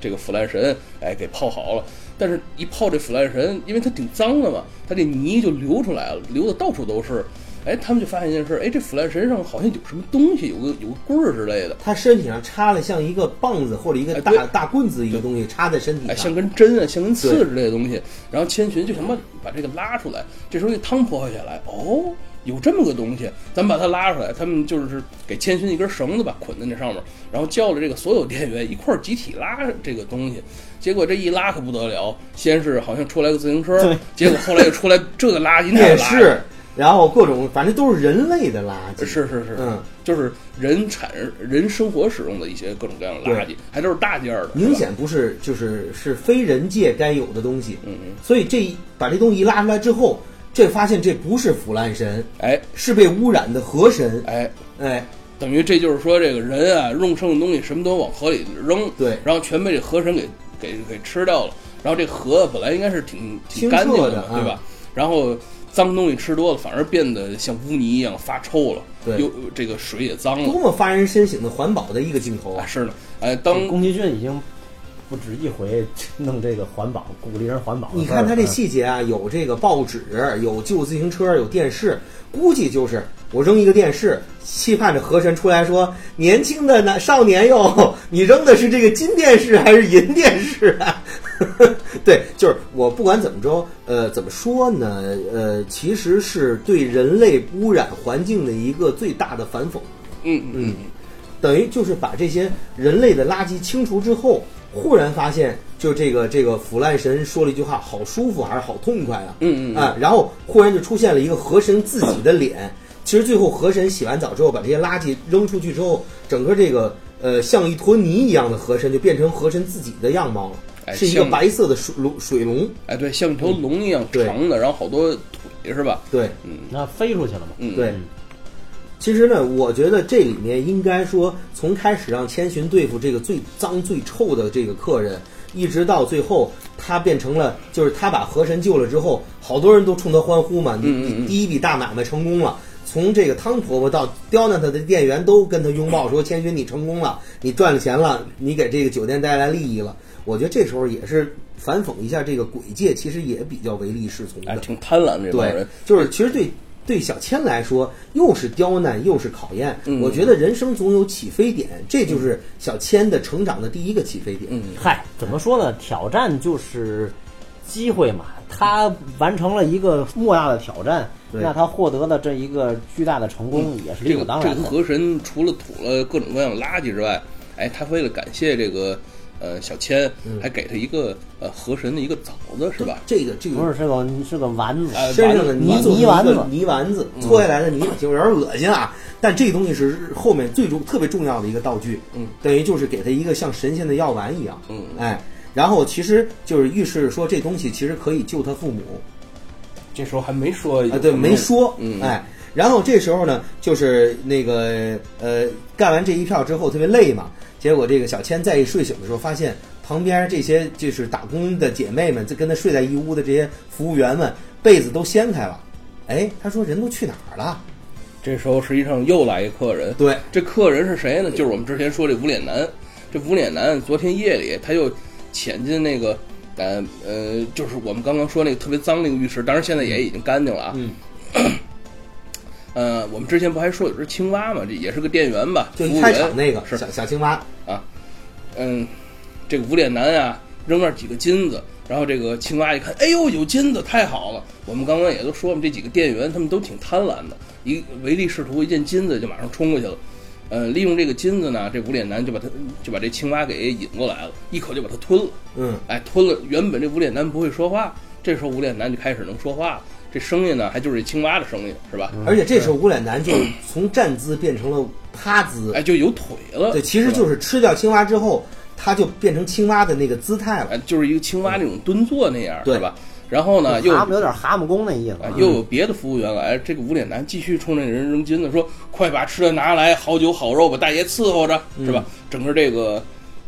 [0.00, 1.84] 这个腐烂神哎给泡好了。
[2.18, 7.24] 但是，一泡这腐烂神，因为它挺脏的嘛，它这泥就流出来了，流的到处都是。
[7.64, 18.00] 哎，他们就发现一件事，哎，这腐烂神上好像有什么东西，有个有个棍儿之类的，他身体上插了像一个棒子或者一个大、哎大棍子一个东西插在身体哎，上，像根针啊，像根刺之类的东西。
[18.30, 22.12] 然后千寻就想把把这个拉出来，这时候这汤婆婆下来，哦，
[22.44, 24.32] 有这么个东西，咱们把它拉出来。
[24.32, 30.42] 他们就是给千寻一根绳子吧，捆在那上面，然后叫了这个所有店员一块儿集体拉这个东西。
[30.80, 36.36] 结果这一拉可不得了，先是好像出来个自行车，结果后来又出来这个垃圾那也个垃圾。
[36.80, 50.20] 是，然后各种反正都是人类的垃圾，是是是，嗯，就是人产人生活使用的一些各种各样的垃圾，还都是大件儿的，明显不是就是是非人界该有的东西，嗯嗯，所以这一把这东西一拉出来之后，
[50.54, 52.60] 这发现这不是腐烂神，哎。
[52.74, 55.06] 是被污染的河神，哎，哎，
[55.38, 59.18] 等于这就是说，这个人啊，用剩的东西什么都往河里扔，对。
[59.22, 60.26] 然后全被这河神给
[60.58, 61.52] 给给吃掉了。
[61.82, 64.28] 然后这河本来应该是挺挺干净的嘛，的啊。
[64.32, 64.62] 对吧？
[64.94, 65.36] 然后
[65.72, 70.44] 脏东西吃多了，反而变得像污泥一样发臭了，对又这个水也脏了。
[70.44, 72.66] 多么发人深省的环保的一个镜头啊，啊！
[72.66, 74.40] 是的，哎，当宫崎骏已经
[75.08, 75.84] 不止一回
[76.16, 77.90] 弄这个环保，鼓励人环保。
[77.94, 80.04] 你看他这嗯细节啊，有这个报纸，
[80.42, 81.98] 有旧自行车，有电视，
[82.32, 91.02] 估计就是我扔一个电视，期盼着河神出来说：“年轻的男少年哟，你扔的是这个金电视还是银电视啊？”
[92.04, 95.16] 对，就是我不管怎么着，呃，怎么说呢？
[95.32, 99.78] 呃，其实是对人类污染环境的一个最大的反讽。
[100.22, 100.74] 嗯嗯
[101.40, 104.42] 等于就是把这些人类的垃圾清除之后，
[104.74, 109.34] 忽然发现，就这个这个腐烂神说了一句话，好舒服还是好痛快啊！
[109.40, 112.70] 嗯嗯嗯啊，然后忽然就出现了一个河神自己的脸。
[113.02, 122.68] 其实最后河神洗完澡之后，把这些垃圾扔出去之后，整个这个呃像一坨泥一样的河神就变成河神自己的样貌了，哎是一个白色的水龙水龙。
[122.86, 125.12] 哎，对，像一条龙一样长的，然后好多
[125.62, 126.00] 腿是吧？
[126.10, 127.48] 对，嗯那飞出去了嘛？
[127.58, 127.94] 嗯，对，
[128.98, 135.20] 其实呢，我觉得这里面应该说，从开始让千寻对付这个最脏最臭的这个客人，
[135.54, 140.78] 一直到最后他变成了，就是他把河神救了之后，好多人都冲他欢呼嘛。
[140.82, 142.58] 嗯嗯嗯第一笔大买卖成功了。
[142.86, 154.52] 从这个汤婆婆到刁难他的店员都跟他拥抱，说：“千寻，你成功了，你赚了钱了，你给这个酒店带来利益了。”我觉得这时候也是反讽一下这个鬼界，其实也比较唯利是从的。
[154.52, 156.50] 哎，挺贪婪的这帮对人。，就是其实对
[156.86, 159.78] 对小千来说，又是刁难又是考验。
[159.84, 164.50] 嗯我觉得人生总有起飞点，这就是小千的成长的第一个起飞点。
[164.50, 165.72] 嗯，嗨，怎么说呢？
[165.74, 167.12] 挑战就是
[167.66, 168.26] 机会嘛。
[168.52, 174.68] 他完成了一个莫大的挑战，那他获得了这一个巨大的成功，也是理这个这个所当然的。
[174.68, 177.22] 河神除了吐了各种各样的垃圾之外，
[177.56, 178.98] 哎，他为了感谢这个
[179.40, 180.10] 呃小千，
[180.40, 182.98] 还给他一个呃河神的一个枣子是吧？
[183.06, 183.56] 这个这个。
[183.56, 186.38] 不是是个是个丸子，哎身上的泥泥丸子。
[186.50, 187.08] 泥丸子。
[187.20, 188.94] 搓下来的泥，就有点恶心啊。
[189.20, 194.82] 但这东西是后面最重特别重要的一个道具，嗯，等于就是给他一个像神仙的药丸一样，嗯。
[194.98, 195.22] 哎，
[195.52, 198.80] 然后其实就是预示说这东西其实可以救他父母，
[199.92, 202.00] 这时候还没说啊，对，没说，嗯。
[202.00, 202.24] 哎，
[202.54, 205.46] 然后这时候呢，就是那个呃，
[205.76, 214.32] 干完这一票之后特别累嘛，结果这个小千再一睡醒的时候，发现旁边这些就是打工的姐妹们，就跟他睡在一屋的这些服务员们，
[214.62, 215.60] 被子都掀开了，
[216.08, 217.60] 哎，他说人都去哪儿了？
[218.22, 221.30] 这时候实际上又来一客人，对，这客人是谁呢？
[221.30, 222.68] 就是我们之前说这无脸男。
[223.12, 224.88] 这无脸男昨天夜里他又
[225.32, 226.16] 潜进那个
[226.56, 230.72] 呃呃，就是我们刚刚说那个特别脏那个浴室，当然现在也已经干净了啊。
[230.76, 230.90] 嗯。
[232.74, 234.62] 呃，我们之前不还说有只青蛙吗？
[234.66, 235.70] 这也是个店员吧？
[235.76, 237.30] 就一开服务员场那个是小小青蛙
[237.66, 237.82] 啊，
[238.56, 238.86] 嗯，
[239.48, 244.44] 这个无脸男啊，扔那儿几个金子，然后这个青蛙一看，哎呦，有金子，太好了！
[244.66, 249.96] 我们刚刚也都说了，这几个店员他们都挺贪婪的，一唯利是图，一见金子就马上冲过去了。
[250.48, 252.48] 呃，利用这个金子呢，这无脸男就把他
[252.82, 255.26] 就把这青蛙给引过来了，一口就把它吞了。
[255.56, 256.36] 嗯，哎，吞了。
[256.48, 259.82] 原本这无脸男不会说话，这时候无脸男就开始能说话了。
[260.12, 262.12] 这声音呢，还就是青蛙的声音，是吧？
[262.26, 263.32] 而且这时候无脸男就
[263.72, 266.72] 从站姿变成了趴姿，哎，就有腿了。
[266.72, 268.44] 对，其实就是是吃掉青蛙之后，
[268.76, 270.68] 他就变成青蛙的那个姿态了。
[270.72, 272.94] 哎，就是一个青蛙那种蹲坐那样，对是吧？
[273.28, 275.30] 然后呢，又蛤蟆有点蛤蟆功那意思啊，。
[275.36, 283.00] 又有别的服务员来，这个无脸男继续冲那人扔金子，说：“快把吃的拿来，好酒好肉，把大爷伺候着，是吧？”整个这个，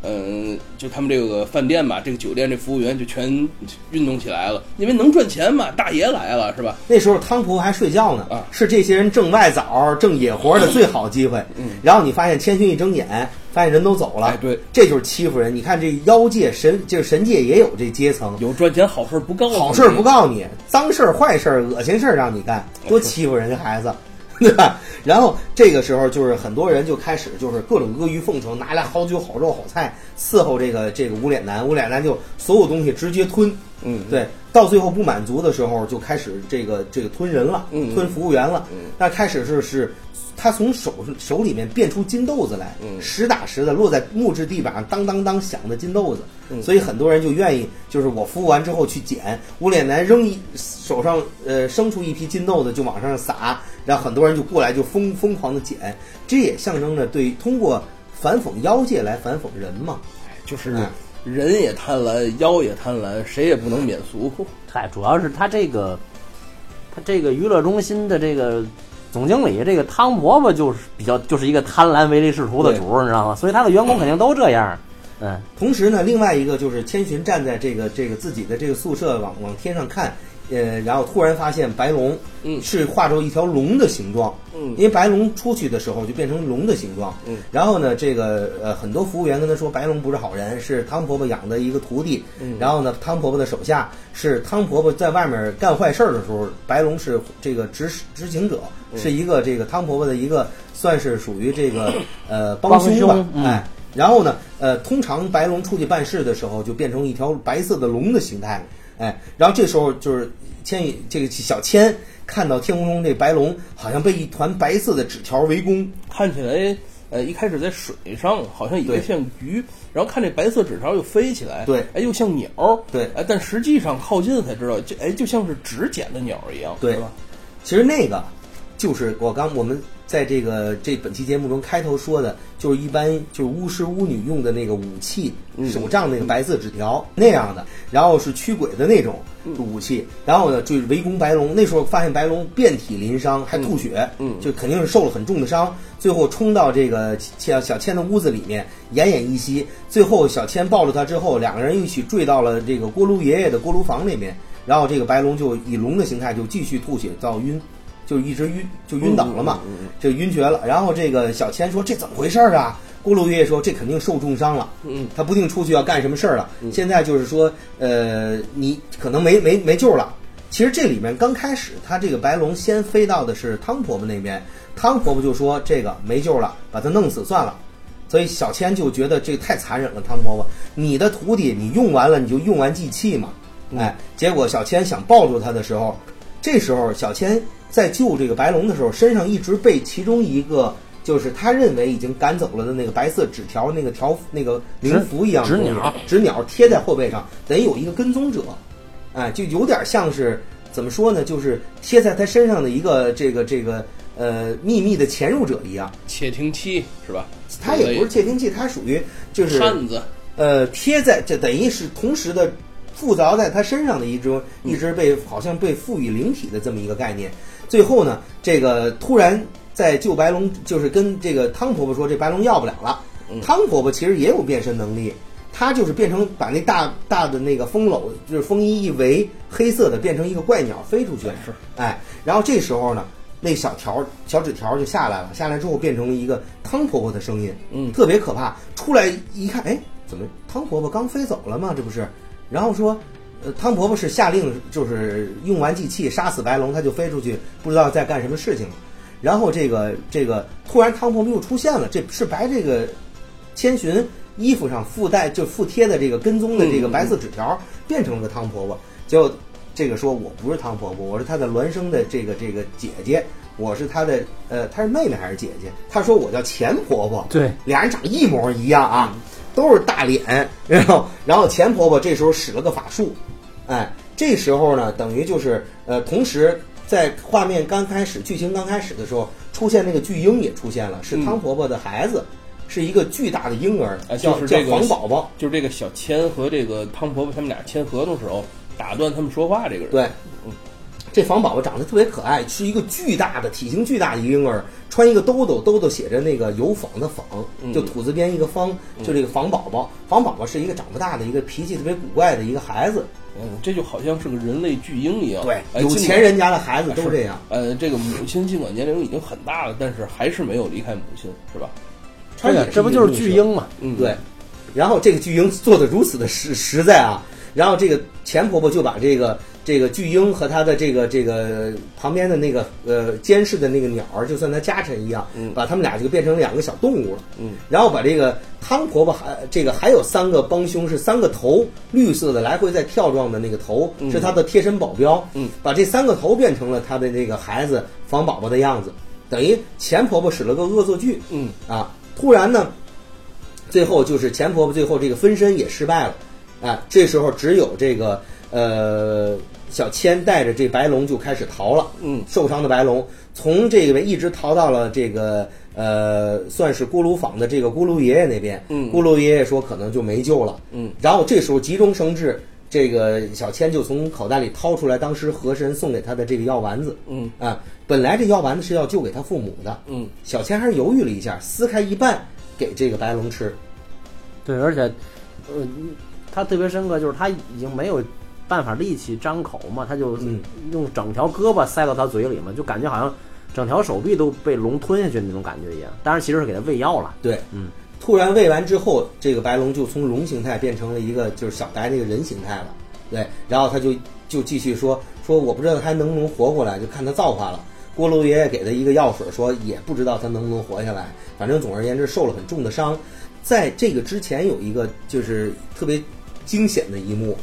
[0.02, 3.48] 嗯、就他们这个饭店吧，这个酒店这服务员就全
[3.90, 6.76] 运动起来了，因为能赚钱嘛，大爷来了，是吧？
[6.88, 11.38] 那时候汤婆婆还睡觉呢，啊是这些人挣外早、挣野活的最好机会。
[11.56, 15.54] 嗯然后你发现千寻一睁眼，发现人都走了，哎对这就是欺负人。
[15.54, 23.92] 你看这妖界神，就是神界也有这阶层，有赚钱好事不告好事不告你，脏事儿、坏事儿、恶心事儿让你干，多欺负人家孩子，
[24.42, 24.80] 对吧？
[25.04, 38.66] 然后这个时候就是很多人就开始就是各种阿谀奉承，拿来好酒、好肉、好菜伺候这个这个无脸男，无脸男就所有东西直接吞，嗯，对，到最后不满足的时候，就开始这个这个吞人了，嗯吞服务员了。
[38.72, 39.92] 嗯那开始是是，
[40.42, 46.22] 他从手手里面变出金豆子来，嗯实打实的落在木质地板上，当当当响的金豆子。
[46.50, 57.80] 嗯所以很多人就愿意，就是我服务完之后去捡，无脸男扔一手上呃生出一批金豆子就往上撒，然后很多人就过来就疯疯狂的捡，这也象征着对通过
[58.12, 60.00] 反讽妖界来反讽人嘛。
[60.44, 60.86] 就是嗯
[61.24, 64.30] 人也贪婪，妖也贪婪，谁也不能免俗。
[64.68, 65.96] 嗨，主要是他这个，
[66.92, 68.64] 他这个娱乐中心的这个
[69.12, 73.34] 总经理，这个汤伯伯就是比较就是一个贪婪唯利是图的主，你知道吗？
[73.34, 74.76] 所以他的员工肯定都这样。
[75.20, 80.16] 嗯，同时呢，另外一个就是千寻站在这个这个自己的这个宿舍往往天上看，
[80.52, 98.60] 呃，然后突然发现白龙，嗯是画着一条龙的形状，嗯因为白龙出去的时候就变成龙的形状，嗯，然后呢，这个呃很多服务员跟他说白龙不是好人，是汤婆婆养的一个徒弟，嗯然后呢，汤婆婆的手下是汤婆婆在外面干坏事儿的时候，白龙是这个执执行者，
[98.92, 101.92] 嗯是一个这个汤婆婆的一个算是属于这个
[102.28, 103.64] 呃帮帮凶吧哎。
[103.94, 108.64] 然后呢，呃，通常白龙出去办事的时候，就变成一条白色的龙的形态，
[108.98, 110.30] 哎，然后这时候就是
[110.64, 116.76] 千羽这个小千看到天空中这白龙好像被一团白色的纸条围攻，看起来，
[117.10, 119.62] 呃，一开始在水上好像以为像鱼，
[119.92, 122.48] 然后看这白色纸条又飞起来，对哎，又像鸟，
[122.90, 127.10] 对哎，但实际上靠近才知道，这哎就像是纸剪的鸟一样，对吧？
[127.64, 128.24] 其实那个
[128.78, 129.80] 就是我刚我们
[130.12, 135.32] 在这个这本期节目中开头说的，就是一般就是巫师巫女用的那个武器，
[135.72, 139.18] 手杖那个白色纸条那样的，然后是驱鬼的那种
[139.56, 141.54] 武器，然后呢就是围攻白龙。
[141.54, 145.74] 那时候发现白龙遍体鳞伤，还吐血，嗯就肯定是受了很重的伤。
[145.98, 149.66] 最后冲到这个小小千的屋子里面，奄奄一息。
[149.88, 154.36] 最后小千抱着他之后，两个人一起坠到了这个锅炉爷爷的锅炉房里面。
[154.66, 157.60] 然后这个白龙就以龙的形态就继续吐血到晕，
[158.12, 159.60] 就一直晕就晕倒了嘛，
[159.98, 160.60] 就晕厥了。
[160.66, 162.78] 然后这个小千说这怎么回事儿啊？
[163.02, 166.48] 咕噜爷爷说这肯定受重伤了，嗯，他不定出去要干什么事儿了。
[166.70, 170.14] 现在就是说，呃，你可能没没没救了。
[170.50, 174.40] 其实这里面刚开始，他这个白龙先飞到的是汤婆婆那边，
[174.76, 177.56] 汤婆婆就说这个没救了，把他弄死算了。
[178.08, 183.30] 所以小千就觉得这太残忍了，汤婆婆，你的徒弟你用完了你就用完祭器嘛，
[183.76, 185.98] 哎，结果小千想抱住他的时候，
[186.40, 187.42] 这时候小千
[187.72, 198.44] 在救这个白龙的时候，身上一直被其中一个就是他认为已经赶走了的那个白色纸条那个条那个灵符一样的东西纸鸟纸鸟贴在后背上，等于有一个跟踪者，
[199.14, 203.84] 哎，就有点像是怎么说呢，就是贴在他身上的一个这个这个
[204.16, 205.90] 呃秘密的潜入者一样。
[206.06, 207.26] 窃听器是吧？
[207.60, 209.02] 它也不是窃听器，它属于
[209.32, 210.00] 就是探子，
[210.36, 212.52] 呃贴在这等于是同时的
[212.94, 217.32] 附着在他身上的一只一只被好像被赋予灵体的这么一个概念。
[217.72, 219.42] 最后呢，这个突然
[219.72, 223.00] 在救白龙，就是跟这个汤婆婆说这白龙要不了了。
[223.40, 225.10] 汤婆婆其实也有变身能力，
[225.54, 231.28] 她就是变成把那大大的那个风篓，就是风衣一围，黑色的变成一个怪鸟飞出去。
[231.46, 233.06] 是，哎，然后这时候呢，
[233.40, 238.54] 那小条小纸条就下来了，下来之后变成了一个汤婆婆的声音，嗯特别可怕。
[238.76, 241.72] 出来一看，哎，怎么汤婆婆刚飞走了吗？
[241.74, 242.06] 这不是？
[242.50, 242.94] 然后说，
[243.44, 248.74] 呃，汤婆婆是下令，就是用完祭器杀死白龙，她就飞出去，不知道在干什么事情了。
[249.20, 252.88] 然后这个这个突然汤婆婆又出现了，这是白这个
[253.54, 254.04] 千寻
[254.36, 258.78] 衣服上附带就附贴的这个跟踪的这个白色纸条，变成了个汤婆婆。
[259.06, 259.32] 结果
[259.74, 263.24] 这个说我不是汤婆婆，我是她的孪生的这个这个姐姐，
[263.56, 265.70] 我是她的呃，她是妹妹还是姐姐？
[265.88, 269.16] 她说我叫钱婆婆，对，俩人长一模一样啊，
[269.54, 270.48] 都是大脸。
[270.66, 273.14] 然后然后钱婆婆这时候使了个法术，
[273.66, 282.24] 哎，这时候呢，等于就是呃，同时在画面刚开始剧情刚开始的时候，出现那个巨婴也出现了，是汤婆婆的孩子。
[282.68, 285.30] 是一个巨大的婴儿，哎叫叫就是这个黄宝宝。
[285.36, 288.42] 就是这个小千和这个汤婆婆他们俩签合同时候
[288.78, 290.08] 打断他们说话这个人，对，
[291.12, 297.26] 这房宝宝长得特别可爱，是一个巨大的、体型巨大的婴儿，穿一个兜兜，兜兜写着那个有坊的坊，
[297.72, 299.90] 就土字边一个方，就这个房宝宝。
[300.08, 303.04] 房宝宝是一个长不大的一个脾气特别古怪的一个孩子，
[303.38, 306.20] 嗯，这就好像是个人类巨婴一样，对，哎有钱。
[306.20, 307.38] 人家的孩子都这样。
[307.48, 311.68] 呃，这个母亲尽管年龄已经很大了，但是还是没有离开母亲，是吧？
[312.40, 313.66] 对呀，这不就是巨婴嘛？
[313.80, 314.16] 嗯，对，
[314.74, 317.22] 然后这个巨婴做的如此的实实在啊，
[317.54, 327.22] 然后这个钱婆婆就把这个这个巨婴和他的这个这个旁边的那个呃监视的那个鸟儿，就算他家臣一样，嗯把他们俩就变成两个小动物了。
[327.38, 335.26] 嗯，然后把这个汤婆婆还这个还有三个帮凶是三个头绿色的来回在跳撞的那个头、是他的贴身保镖。
[335.34, 338.92] 嗯，把这三个头变成了他的那个孩子房宝宝的样子，
[339.30, 341.20] 等于钱婆婆使了个恶作剧。
[341.30, 342.72] 嗯啊，突然呢，
[343.70, 346.14] 最后就是钱婆婆最后这个分身也失败了，
[346.62, 348.20] 啊，这时候只有这个
[348.52, 349.36] 呃
[349.68, 352.22] 小千带着这白龙就开始逃了，嗯。
[352.28, 358.88] 受伤的白龙从这个一直逃到了这个呃算是锅炉坊的这个锅炉爷爷那边，嗯。
[358.92, 362.40] 锅炉爷爷说可能就没救了，嗯，然后这时候急中生智。
[362.70, 367.30] 这个小千就从口袋里掏出来当时和神送给他的这个药丸子，嗯。
[367.38, 370.08] 啊，本来这药丸子是要救给他父母的，嗯。
[370.24, 372.26] 小千还是犹豫了一下，撕开一半
[372.56, 373.54] 给这个白龙吃，
[374.42, 374.80] 对，而且，
[375.54, 375.68] 呃，
[376.32, 378.02] 他特别深刻，就是他已经没有
[378.48, 380.40] 办法力气张口嘛，他就嗯
[380.72, 383.14] 用整条胳膊塞到他嘴里嘛，就感觉好像
[383.54, 385.90] 整条手臂都被龙吞下去那种感觉一样。
[386.02, 387.14] 当然，其实是给他喂药了。
[387.22, 387.68] 对，嗯，
[388.00, 392.74] 突然喂完之后，这个白龙就从龙形态变成了一个就是小白那个人形态了。
[393.10, 393.94] 对，然后他就
[394.28, 397.60] 就继续说说我不知道他还能不能活过来，就看他造化了。
[397.94, 401.12] 锅炉爷爷给他一个药水，说也不知道他能不能活下来。
[401.38, 402.98] 反正总而言之，受了很重的伤。
[403.42, 406.02] 在这个之前有一个就是特别
[406.46, 407.36] 惊险的一幕，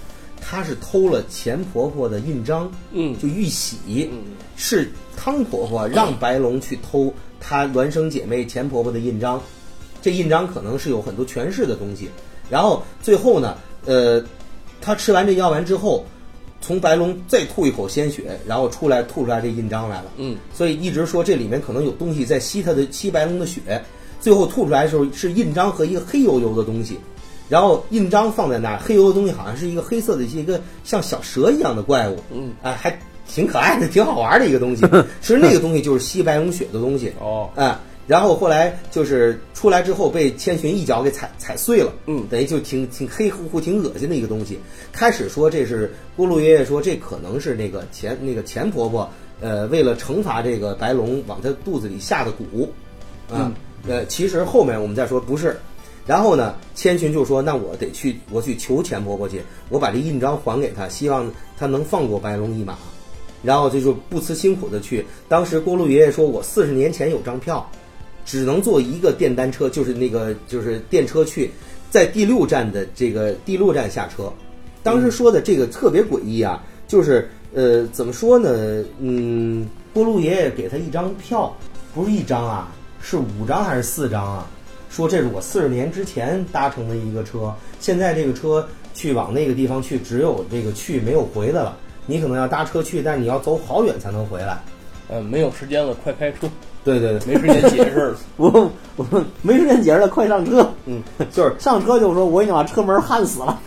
[0.50, 4.20] 他是偷了钱婆婆的印章，嗯就玉玺，嗯
[4.58, 9.40] 是汤婆婆让白龙去偷她孪生姐妹钱婆婆的印章，
[10.02, 12.10] 这印章可能是有很多权势的东西。
[12.50, 14.24] 然后最后呢，呃，
[14.82, 16.04] 她吃完这药丸之后，
[16.62, 20.12] 从白龙再吐一口鲜血，然后出来吐出来这印章来了。
[20.18, 23.86] 嗯，所以一直说这里面可能有东西在吸她的吸白龙的血，
[24.20, 26.98] 最后吐出来的时候是印章和一个黑油油的东西。
[27.50, 34.86] 然后印章放在那儿，黑油的东西好像是一个黑色的一个像小蛇一样的怪物，嗯，哎，还挺可爱的，挺好玩的一个东西。
[35.20, 37.76] 其实那个东西就是吸白龙血的东西，哦，哎，
[38.06, 42.26] 然后后来就是出来之后被千寻一脚给踩踩碎了，嗯。
[42.30, 44.60] 等于就挺挺黑乎乎、挺恶心的一个东西。
[44.92, 49.10] 开始说这是咕噜爷爷说这可能是那个钱那个钱婆婆，
[49.42, 52.68] 呃，为了惩罚这个白龙往他肚子里下的蛊，
[53.34, 53.52] 啊，
[53.88, 55.60] 呃，其实后面我们再说不是。
[56.10, 62.76] 然后呢，千寻就说：“那我得去，我去求钱婆婆去，我把这印章还给她，希望她能放过白龙一马。”
[63.44, 65.06] 然后这就不辞辛苦的去。
[65.28, 67.70] 当时锅炉爷爷说：“我四十年前有张票，
[68.26, 71.52] 只能坐一个电单车，就是那个就是电车去，
[71.92, 74.34] 在第六站的这个第六站下车。”
[74.82, 78.84] 当时说的这个特别诡异啊，就是呃怎么说呢？
[78.98, 81.56] 嗯，锅炉爷爷给他一张票，
[81.94, 84.50] 不是一张啊，是五张还是四张啊？
[84.90, 91.78] 说这是我四十年之前搭乘的一个车，现在这个车去往那个地方去，只有这个去没有回的了。
[92.06, 94.58] 你可能要搭车去，但是你要走好远才能回来。
[95.08, 96.50] 呃，没有时间了，快开车，
[96.84, 98.18] 对对对，没时间解释了。
[98.38, 100.68] 我我没时间解释了，快上车。
[100.86, 103.60] 嗯， 就是上车就说我已经把车门焊死了。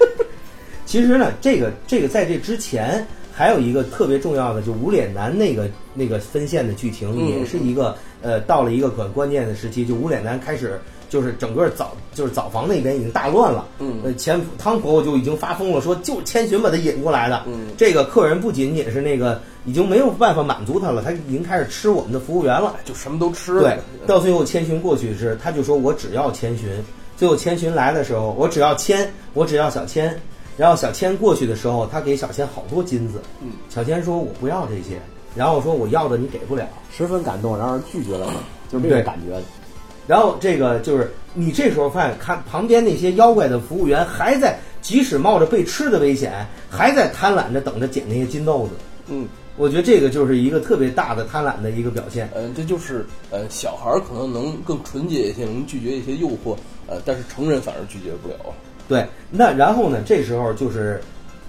[0.86, 13.66] 其实呢，这个这个在这之前还有一个特别重要的，就无脸男那个那个分线的剧情，嗯也是一个呃到了一个很关键的时期，就无脸男开始就是整个澡就是澡房那边已经大乱了。
[13.78, 17.42] 嗯呃，前汤婆婆就已经发疯了，说就是千寻把他引过来的。
[17.46, 22.76] 嗯这个客人不仅仅是那个已经没有办法满足他了，他已经开始吃我们的服务员了。
[22.84, 23.62] 就什么都吃了。
[23.62, 26.68] 对，到最后千寻过去是，他就说我只要千寻。
[27.16, 30.18] 最后千寻来的时候，我只要千，我只要小千。
[30.56, 33.20] 然后小千过去的时候，他给小千好多金子。
[33.42, 35.00] 嗯，小千说我不要这些，
[35.34, 36.66] 然后说我要的你给不了。
[36.92, 38.32] 十分感动，然后拒绝了他，
[38.70, 39.40] 就是这对个感觉。
[40.06, 48.72] 然后这个就是你这时候发现，看旁边那些妖怪的服务员还在，即使冒着被吃的危险，还在贪婪着等着捡那些金豆子。
[49.08, 52.28] 嗯，我觉得这个就是一个特别大的贪婪的一个表现。
[52.34, 56.56] 嗯，这就是呃，小孩儿可能能更纯洁一些，能拒绝一些诱惑，
[56.88, 58.34] 呃，但是成人反而拒绝不了。
[58.88, 60.02] 对，那然后呢？
[60.04, 61.00] 这时候就是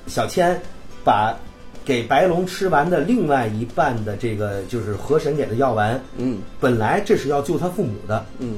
[0.05, 0.55] 小千
[1.03, 1.35] 把
[1.83, 8.55] 给白龙吃完的另外一半的这个就是河神给的药丸，嗯本来这是要救他父母的，嗯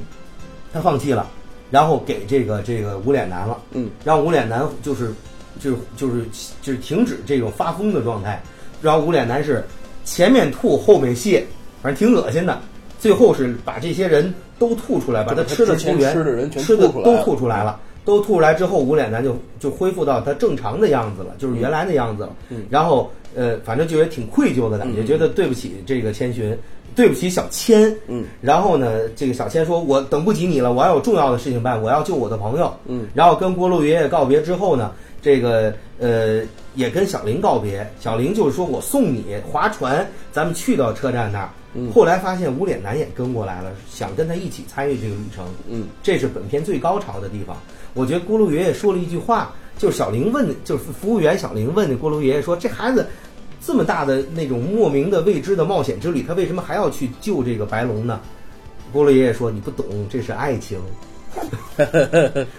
[0.72, 1.28] 他放弃了，
[1.70, 5.12] 然后给这个这个无脸男了，嗯，让无脸男就是
[5.58, 6.24] 就是就是
[6.60, 8.42] 就是停止这种发疯的状态，
[8.82, 9.64] 然后无脸男是
[10.04, 11.42] 前面吐后面泻，
[11.82, 12.60] 反正挺恶心的。
[12.98, 17.80] 最后是把这些人都吐出来，把他吃的之前服务员吃的人全吃的都吐出来了吐出来了。
[18.04, 22.30] 都吐出来之后，无脸男就就恢复到他正常的样子了，就是原来的样子了。
[22.50, 26.56] 嗯然后呃，反正就也挺愧疚的感觉，嗯觉得对不起这个千寻，
[26.94, 27.92] 对不起小千。
[28.06, 34.92] 嗯然后呢，这个小千说：“我等不及你了，我要有重要的事情办，我要救我的朋友。”嗯然后跟锅炉爷爷告别之后呢，
[35.22, 36.42] 这个呃
[36.74, 37.84] 也跟小林告别。
[38.00, 41.48] 小林就是说我送你划船，咱们去到车站那儿。
[41.74, 45.44] 嗯后来发现无脸男也跟过来了，想跟他一起参与这个旅程。
[45.68, 47.56] 嗯这是本片最高潮的地方。
[47.94, 53.06] 我觉得咕噜爷爷说了一句话，就是小玲问，就是服务员小玲问那咕噜爷爷说：“这孩子
[53.64, 58.20] 这么大的那种莫名的未知的冒险之旅，他为什么还要去救这个白龙呢？”
[58.94, 60.78] 咕噜爷爷说：“你不懂，这是爱情。”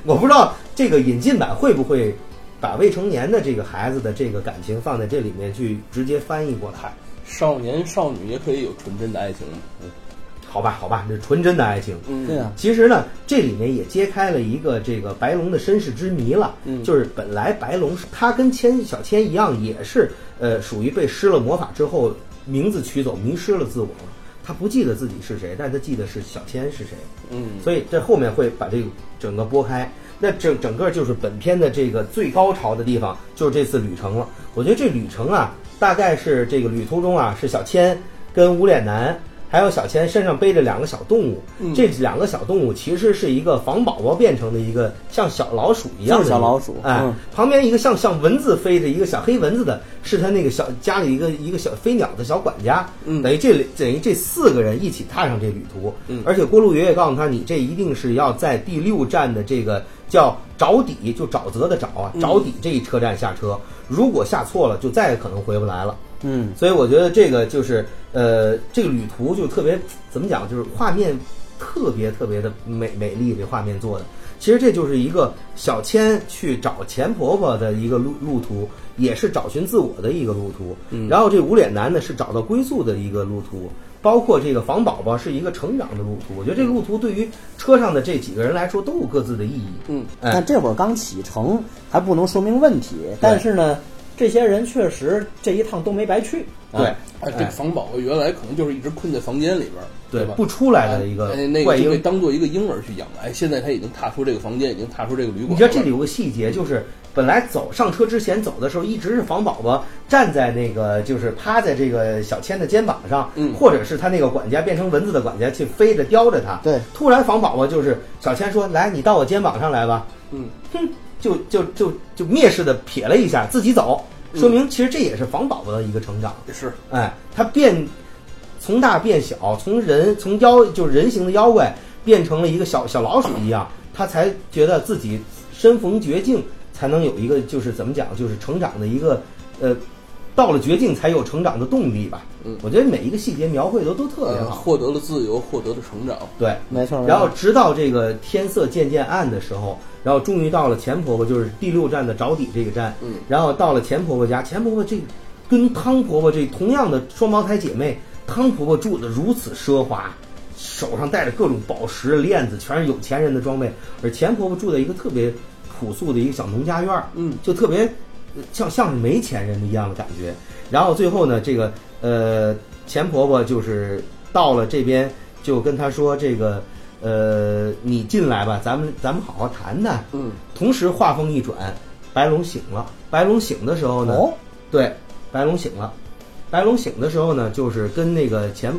[0.03, 2.13] 我不知道这个引进版会不会
[2.59, 6.93] 把未成年的这个孩子的这个感情放在这里面去直接翻译过来。
[7.25, 9.41] 少年少女也可以有纯真的爱情。
[9.81, 9.89] 嗯
[10.47, 11.97] 好吧，好吧，这是纯真的爱情。
[12.07, 16.55] 嗯，对啊，其实呢，这里面也揭开了一个这个白龙的身世之谜了。
[16.63, 20.09] 嗯就是本来白龙是他跟千小千一样，也是
[20.39, 22.15] 呃属于被施了魔法之后
[22.45, 23.89] 名字取走，迷失了自我。
[24.45, 26.91] 他不记得自己是谁，但他记得是小千是谁。
[27.31, 28.87] 嗯，所以这后面会把这个
[29.19, 29.91] 整个拨开。
[30.19, 34.25] 那整整个就是本片的这个最高潮的地方，就是这次旅程了。
[34.53, 37.97] 我觉得这旅程啊，大概是这个旅途中啊，是小千
[38.33, 39.17] 跟无脸男。
[39.47, 41.41] 还有小千身上背着两个小动物，
[41.73, 47.13] 这两个小动物其实是一个房宝宝变成的一个像小老鼠一样的小老鼠哎，嗯。
[47.33, 53.21] 旁边一个像像蚊子飞着一个小黑蚊子的，是他那个小家里一个一个小飞鸟的小管家，嗯。
[53.21, 56.21] 等于这等于这四个人一起踏上这旅途，嗯。
[56.25, 62.21] 而且郭路爷爷告诉他，你这一定是要在第六站的这个叫沼底，就沼泽的沼啊，嗯。
[62.21, 63.57] 沼底这一车站下车，
[63.87, 65.97] 如果下错了，就再也可能回不来了。
[66.21, 69.79] 嗯，所以我觉得这个就是呃，这个旅途就特别
[70.09, 71.17] 怎么讲，就是画面
[71.59, 74.05] 特别特别的美美丽，这画面做的。
[74.39, 78.67] 其实这就是一个小千去找钱婆婆的一个路路途，
[78.97, 80.75] 也是找寻自我的一个路途。
[80.89, 83.69] 嗯然后这无脸男呢是找到归宿的一个路途，
[84.05, 86.35] 包括这个房宝宝是一个成长的路途。
[86.37, 87.27] 我觉得这个路途对于
[87.57, 89.73] 车上的这几个人来说都有各自的意义。
[89.87, 92.97] 嗯，哎但这会儿刚启程，还不能说明问题。
[93.19, 93.79] 但是呢，
[94.15, 96.45] 这些人确实这一趟都没白去。
[96.71, 96.85] 啊对，
[97.21, 99.87] 哎，这个房宝宝原来可能就是一直困在房间里边儿，
[100.27, 100.35] 吧？
[100.35, 101.97] 对不出来的一个哎那个就被。
[101.97, 105.49] 当做一个婴儿去养，哎，现在他已经踏出这个房间，已经踏出这个旅馆了。
[105.49, 106.85] 你知道这里有个细节，就是
[107.15, 116.59] 本来走上车之前走的时候，一直是房宝宝站在那个就是趴在这个小千的肩膀上，嗯或者是他那个管家变成蚊子的管家去飞着叼着他。
[116.61, 120.05] 对，突然房宝宝就是小千说：“来，你到我肩膀上来吧。
[120.31, 120.89] 嗯，”哼，
[121.21, 126.35] 就就就就蔑视的瞥了一下，自己走，嗯说明其实这也是房宝宝的一个成长。
[126.45, 127.87] 也是，哎，他变
[128.59, 135.21] 从大变小，从人从妖就是人形的妖怪变成了一个小小老鼠一样，他才觉得自己
[135.53, 136.43] 身逢绝境，
[136.77, 139.21] 才能有一个就是怎么讲，就是成长的一个
[139.61, 139.75] 呃，
[140.35, 142.23] 到了绝境才有成长的动力吧。
[142.43, 144.55] 嗯我觉得每一个细节描绘的都特别呃，好。
[144.57, 146.17] 获得了自由，获得了成长。
[146.37, 147.03] 对，没错。
[147.07, 152.93] 然后直到这个天色渐渐暗的时候，然后终于到了钱婆婆，就是第六站的着底这个站。
[153.01, 154.99] 嗯然后到了钱婆婆家，钱婆婆这
[155.49, 157.97] 跟汤婆婆这同样的双胞胎姐妹，
[158.27, 160.13] 汤婆婆住的如此奢华，
[160.57, 163.71] 手上戴着各种宝石链子，全是有钱人的装备，
[164.03, 165.33] 而钱婆婆住在一个特别
[165.79, 167.79] 朴素的一个小农家院儿，嗯就特别
[168.35, 170.33] 呃像像是没钱人一样的感觉。
[170.69, 171.71] 然后最后呢，这个
[172.01, 172.55] 呃
[172.87, 174.03] 钱婆婆就是
[174.33, 175.11] 到了这边，
[175.43, 176.61] 就跟她说这个。
[177.01, 180.03] 呃，你进来吧，咱们咱们好好谈谈。
[180.13, 181.71] 嗯，同时话锋一转，
[182.13, 182.89] 白龙醒了。
[183.11, 184.33] 白龙醒的时候呢，哦，
[184.71, 184.91] 对，
[185.31, 185.93] 白龙醒了。
[186.49, 188.73] 白龙醒的时候呢，就是跟那个钱，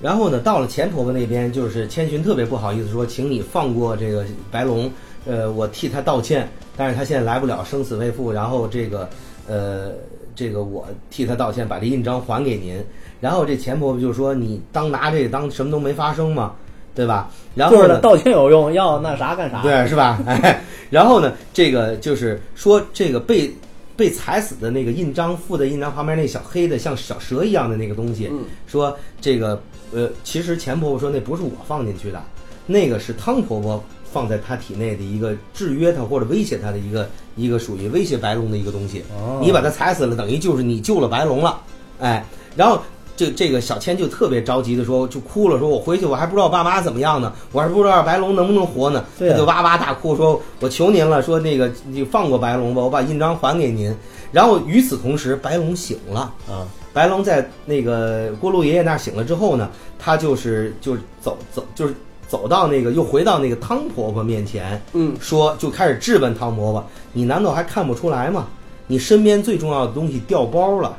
[0.00, 4.88] 然后呢，到了钱婆婆那边，就是千寻特别不好意思说，请你放过这个白龙，
[5.26, 9.08] 呃，我替他道歉，但是他现在来不了，生死未复，然后这个，
[9.46, 9.92] 呃，
[10.34, 12.82] 这个我替他道歉，把这印章还给您。
[13.20, 16.52] 然后这钱婆婆就说，你当拿这个当什么都没发生嘛，
[16.94, 17.30] 对吧？
[17.54, 19.62] 然后呢，就是道歉有用，要那啥干啥。
[19.62, 20.20] 对，是吧？
[20.26, 23.50] 哎，然后呢，这个就是说，这个被
[23.96, 29.58] 被踩死的那个印章附在印章旁边那小黑的像小蛇一样的那个东西，嗯说这个
[29.92, 32.22] 呃，其实钱婆婆说那不是我放进去的，
[32.66, 33.82] 那个是汤婆婆
[34.14, 39.02] 放在他体内的一个制约他或者威胁他的一个一个属于威胁白龙的一个东西。
[39.18, 41.60] 哦你把他踩死了，等于就是你救了白龙了，
[41.98, 42.80] 哎，然后。
[43.16, 49.04] 这这个小千就特别着急的说，就哭了，说我回去我还不知道爸妈怎么样呢，我还不知道白龙能不能活呢。
[49.16, 53.96] 他就哇哇大哭，说我求您了，说那个你放过白龙吧，我把印章还给您。
[54.32, 61.94] 然后与此同时，白龙醒了，啊，白龙在那个锅炉爷爷那儿醒了之后呢，他就是就是走走就是
[62.28, 68.46] 走到那个又回到那个汤婆婆面前，嗯，说就开始质问汤婆婆：“你难道还看不出来吗？
[68.86, 70.96] 你身边最重要的东西掉包了。”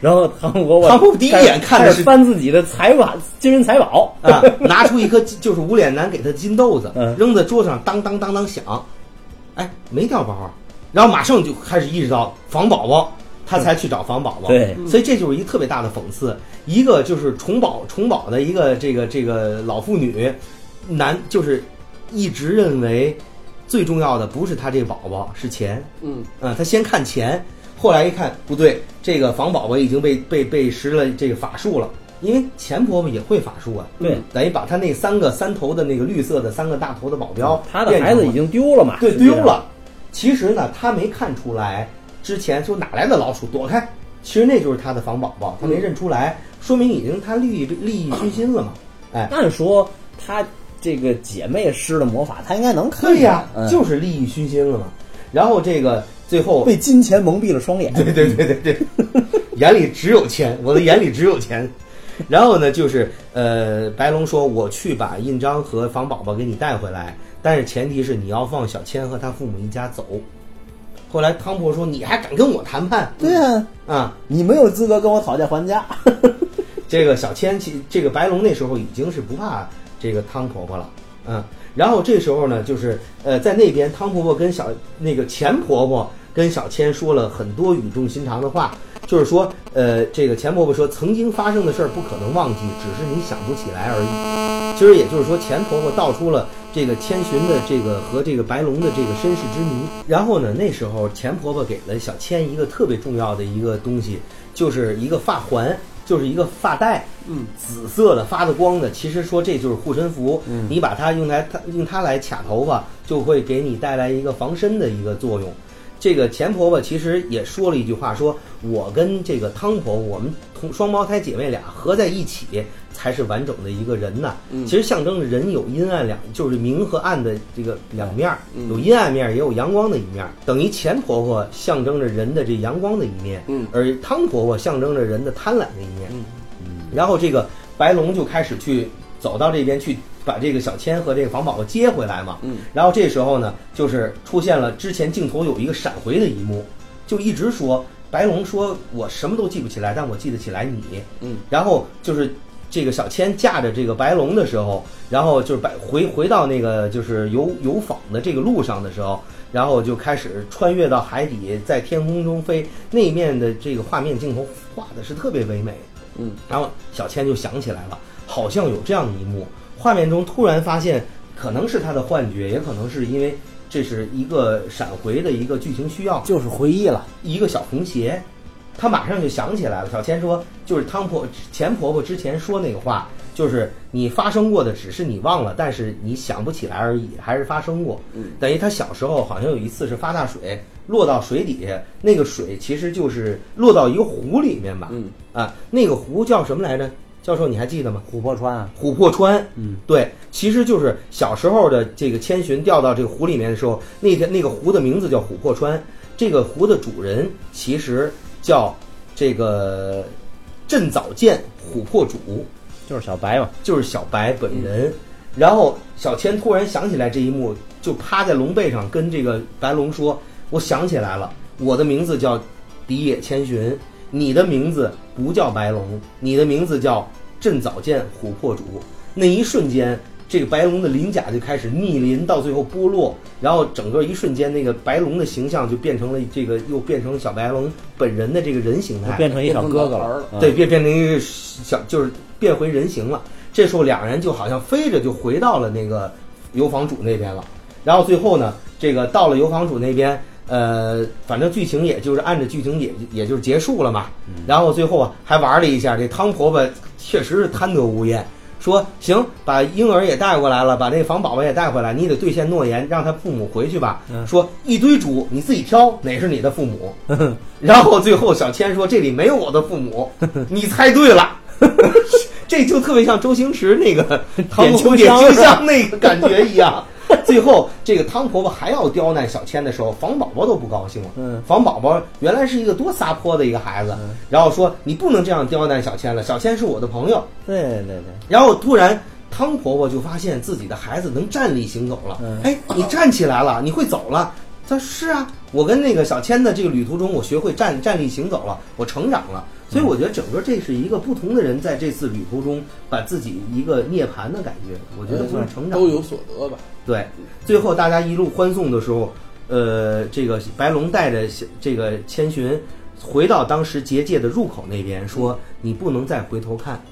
[0.00, 4.16] 然后唐伯伯唐伯伯第一眼看的是翻自己的财宝、金银财宝。
[4.22, 8.82] 啊，拿出一颗就是无脸男给他的金豆子嗯，扔在桌上，当当当当响，
[9.56, 10.50] 哎，没掉包，
[10.90, 13.12] 然后马上就开始意识到防宝宝，
[13.46, 14.48] 他才去找防宝宝。
[14.48, 14.74] 对。
[14.88, 20.32] 所以这就是一个特别大的讽刺，一个就是重宝重宝的一个这个这个老妇女，
[20.90, 21.62] 男就是
[22.12, 23.16] 一直认为
[23.66, 25.82] 最重要的不是他这个宝宝，是钱。
[26.02, 27.42] 嗯，啊，他先看钱，
[27.78, 31.88] 后来一看不对，这个房宝宝已经被被被施了这个法术了，
[32.20, 38.98] 因为钱婆婆也会法术啊，对，等于把他那三个三头的那个绿色的三个大头的保镖，他的孩子已经丢了嘛？
[39.00, 39.16] 对。
[39.16, 39.64] 丢了。
[40.12, 41.88] 其实呢，他没看出来，
[42.22, 43.88] 之前说哪来的老鼠，躲开。
[44.22, 48.72] 其实那就是他的房宝宝，他没认出来，说明已经他利益利益 熏心了嘛。
[49.12, 49.88] 哎，按说
[50.18, 50.44] 他
[50.80, 54.86] 这个姐妹施了魔法，他应该能看对呀、嗯就是利益熏心了嘛。
[55.32, 57.92] 然后这个最后被金钱蒙蔽了双眼。
[57.92, 58.80] 对对对对对，
[59.56, 61.68] 眼里只有钱， 我的眼里只有钱。
[62.28, 70.04] 然后呢，就是呃，白龙说我去把印章和房宝宝给你带回来，但是前提是你要放小千和他父母一家走。
[71.12, 75.84] 后来汤婆说：“你还敢跟我谈判？”对啊、啊，你没有资格跟我讨价还价。
[76.86, 79.68] 这个小千其这个白龙那时候已经是不怕
[80.00, 80.88] 这个汤婆婆了，
[81.26, 81.44] 嗯，
[81.76, 88.74] 然后这时候呢，就是呃，在那边汤婆婆跟小那个钱婆婆跟小千说了很多语重心长的话，
[89.06, 94.78] 就是说，呃，这个钱婆婆说曾经发生的事儿不可能忘记，只是你想不起来而已。
[94.78, 99.82] 其实也就是说，钱婆婆道出了这个千寻的这个和这个白龙的这个身世之谜。
[100.06, 104.20] 然后呢，那时候钱婆婆给了小千一个特别重要的一个东西，
[104.54, 105.76] 就是一个发环，
[106.10, 108.90] 就是一个发带，嗯，紫色的发的光的。
[108.90, 115.48] 其实说这就是护身符，嗯，你把它用来它用它来卡头发，就会给你带来一个防身的一个作用。
[116.00, 124.36] 这个钱婆婆其实也说了一句话，说我跟这个汤婆婆，我们同双胞胎姐妹俩合在一起才是完整的一个人呐。
[124.50, 128.30] 嗯其实象征着人有阴暗两，就是明和暗的这个两面
[128.68, 130.26] 有阴暗面，也有阳光的一面。
[130.44, 136.10] 等于钱婆婆象征着人的这阳光的一面，嗯而汤婆婆象征着人的贪婪的一面。
[136.12, 136.24] 嗯
[136.92, 138.88] 然后这个白龙就开始去
[139.20, 142.38] 走到这边去，把这个小千和这个房宝宝接回来嘛。
[142.42, 146.64] 嗯，然后这时候呢，就是出现了之前镜头有一个闪回的一幕，
[147.06, 150.82] 就一直说白龙说我什么都记不起来，但我记得起来你。
[151.20, 152.34] 嗯，然后就是
[152.70, 165.74] 这个小千驾着这个白龙的时候，然后就是白回回到那个就是游游访的这个路上的时候，然后就开始穿越到海底，在天空中飞，那面的这个画面镜头画的是特别唯美。
[166.16, 169.46] 嗯，然后小千就想起来了，好像有这样一幕，
[169.76, 171.04] 画面中突然发现，
[171.36, 173.36] 可能是他的幻觉，也可能是因为
[173.70, 177.06] 这是一个闪回的一个剧情需要，就是回忆了。
[177.22, 178.20] 一个小红鞋，
[178.76, 179.90] 他马上就想起来了。
[179.90, 188.00] 小千说，就是汤婆钱婆婆之前说那个话，就是你发生过的只是你忘了，但是你想不起来而已，还是发生过。
[188.14, 194.88] 嗯，等于他小时候好像有一次是发大水，落到水底下，那个水其实就是落到一个湖里面吧。
[194.92, 196.90] 嗯啊，那个湖叫什么来着？
[197.22, 198.02] 教授你还记得吗？
[198.10, 205.80] 琥珀川啊，琥珀川，嗯，对，其实就是小时候的这个千寻掉到这个湖里面的时候，那个那个湖的名字叫琥珀川，
[206.16, 208.10] 这个湖的主人其实
[208.42, 208.74] 叫
[209.14, 210.04] 这个
[210.66, 212.18] 镇早见琥珀主，
[212.88, 213.48] 就是小白嘛。
[213.62, 214.92] 就是小白本人。
[215.36, 220.20] 然后小千突然想起来这一幕，就趴在龙背上跟这个白龙说
[220.50, 222.36] ：“我想起来了，我的名字叫
[222.88, 223.78] 荻野千寻，
[224.10, 228.64] 你的名字不叫白龙，你的名字叫镇早见琥珀主。”
[229.14, 229.98] 那一瞬间，
[230.30, 237.68] 这个白龙的鳞甲就开始逆鳞，到最后剥落，然后整个一瞬间，那个白龙的形象就变成了这个，又变成小白龙
[237.98, 240.24] 本人的这个人形态，就变成一小哥哥了了。
[240.38, 242.08] 对，变变成一个小，就是
[242.38, 243.20] 变回人形了。
[243.52, 246.12] 这时候两人就好像飞着就回到了那个
[246.52, 247.44] 游房主那边了。
[247.82, 254.06] 然后最后呢，这个到了游房主那边，呃，反正剧情也就是按着剧情也也就是结束了嘛。
[254.46, 256.64] 然后最后啊还玩了一下，这汤婆婆
[256.98, 258.24] 确实是贪得无厌。
[258.60, 264.02] 说行，把婴儿也带过来了，把那个房宝宝也带回来，你得兑现诺言，让他父母回去吧。
[264.26, 266.94] 说一堆猪，你自己挑哪是你的父母。
[267.58, 270.10] 然后最后小千说这里没有我的父母，
[270.48, 271.36] 你猜对了。
[272.46, 276.84] 这就特别像周星驰那个 唐伯虎点秋香那个感觉一样。
[277.26, 281.08] 最后，这个汤婆婆还要刁难小千的时候，房宝宝都不高兴了。
[281.16, 283.96] 嗯房宝宝原来是一个多撒泼的一个孩子，
[284.28, 287.22] 然后说你不能这样刁难小千了，小千是我的朋友。
[287.46, 289.00] 对对对，然后突然，
[289.30, 292.18] 汤婆婆就发现自己的孩子能站立行走了。
[292.22, 294.32] 嗯哎，你站起来了，你会走了。
[294.68, 299.44] 他说是啊，我跟那个小千的这个旅途中，我学会站站立行走了，我成长了。
[299.70, 305.78] 所以我觉得整个这是一个不同的人在这次旅途中把自己一个涅槃的感觉，我觉得算是成长。
[305.78, 306.58] 都有所得吧。
[306.84, 307.06] 对，
[307.46, 309.12] 最后大家一路欢送的时候，
[309.46, 311.28] 呃，这个白龙带着
[311.60, 312.60] 这个千寻
[313.00, 316.82] 回到当时结界的入口那边，说：“你不能再回头看，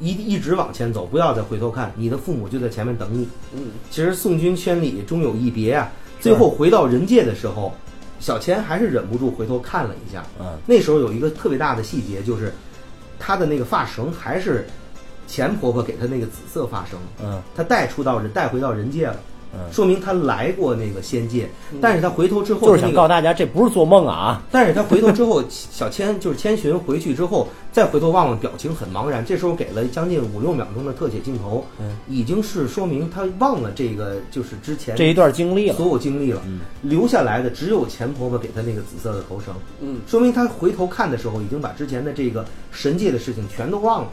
[0.00, 5.92] 一一直往前走，不要再回头看，你的父母就在前面等你。”嗯，其实送君千里，终有一别啊。
[6.20, 7.74] 最后回到人界的时候，
[8.24, 10.24] 小钱还是忍不住回头看了一下。
[10.40, 12.50] 嗯，那时候有一个特别大的细节，就是
[13.18, 14.66] 她的那个发绳还是
[15.26, 16.98] 钱婆婆给她那个紫色发绳。
[17.22, 19.33] 嗯他带出到人带回到人界了，嗯，
[19.72, 21.48] 说明他来过那个仙界，
[21.80, 24.42] 但是他回头之后，就是想告诉大家，这不是做梦啊。
[24.50, 29.24] 但是他回头之后，小千就是千寻回去之后，再回头望望，表情很茫然。
[29.24, 36.60] 这时候给了将近五六秒钟的特写镜头，嗯，已经是说明他忘了这个就是之前这一段经历了，所有经历了，嗯。
[36.82, 44.08] 留下来的只有钱婆婆给他那个紫色的头绳，嗯，说明他回头看的时候，已经把之前的这个神界的事情全都忘了。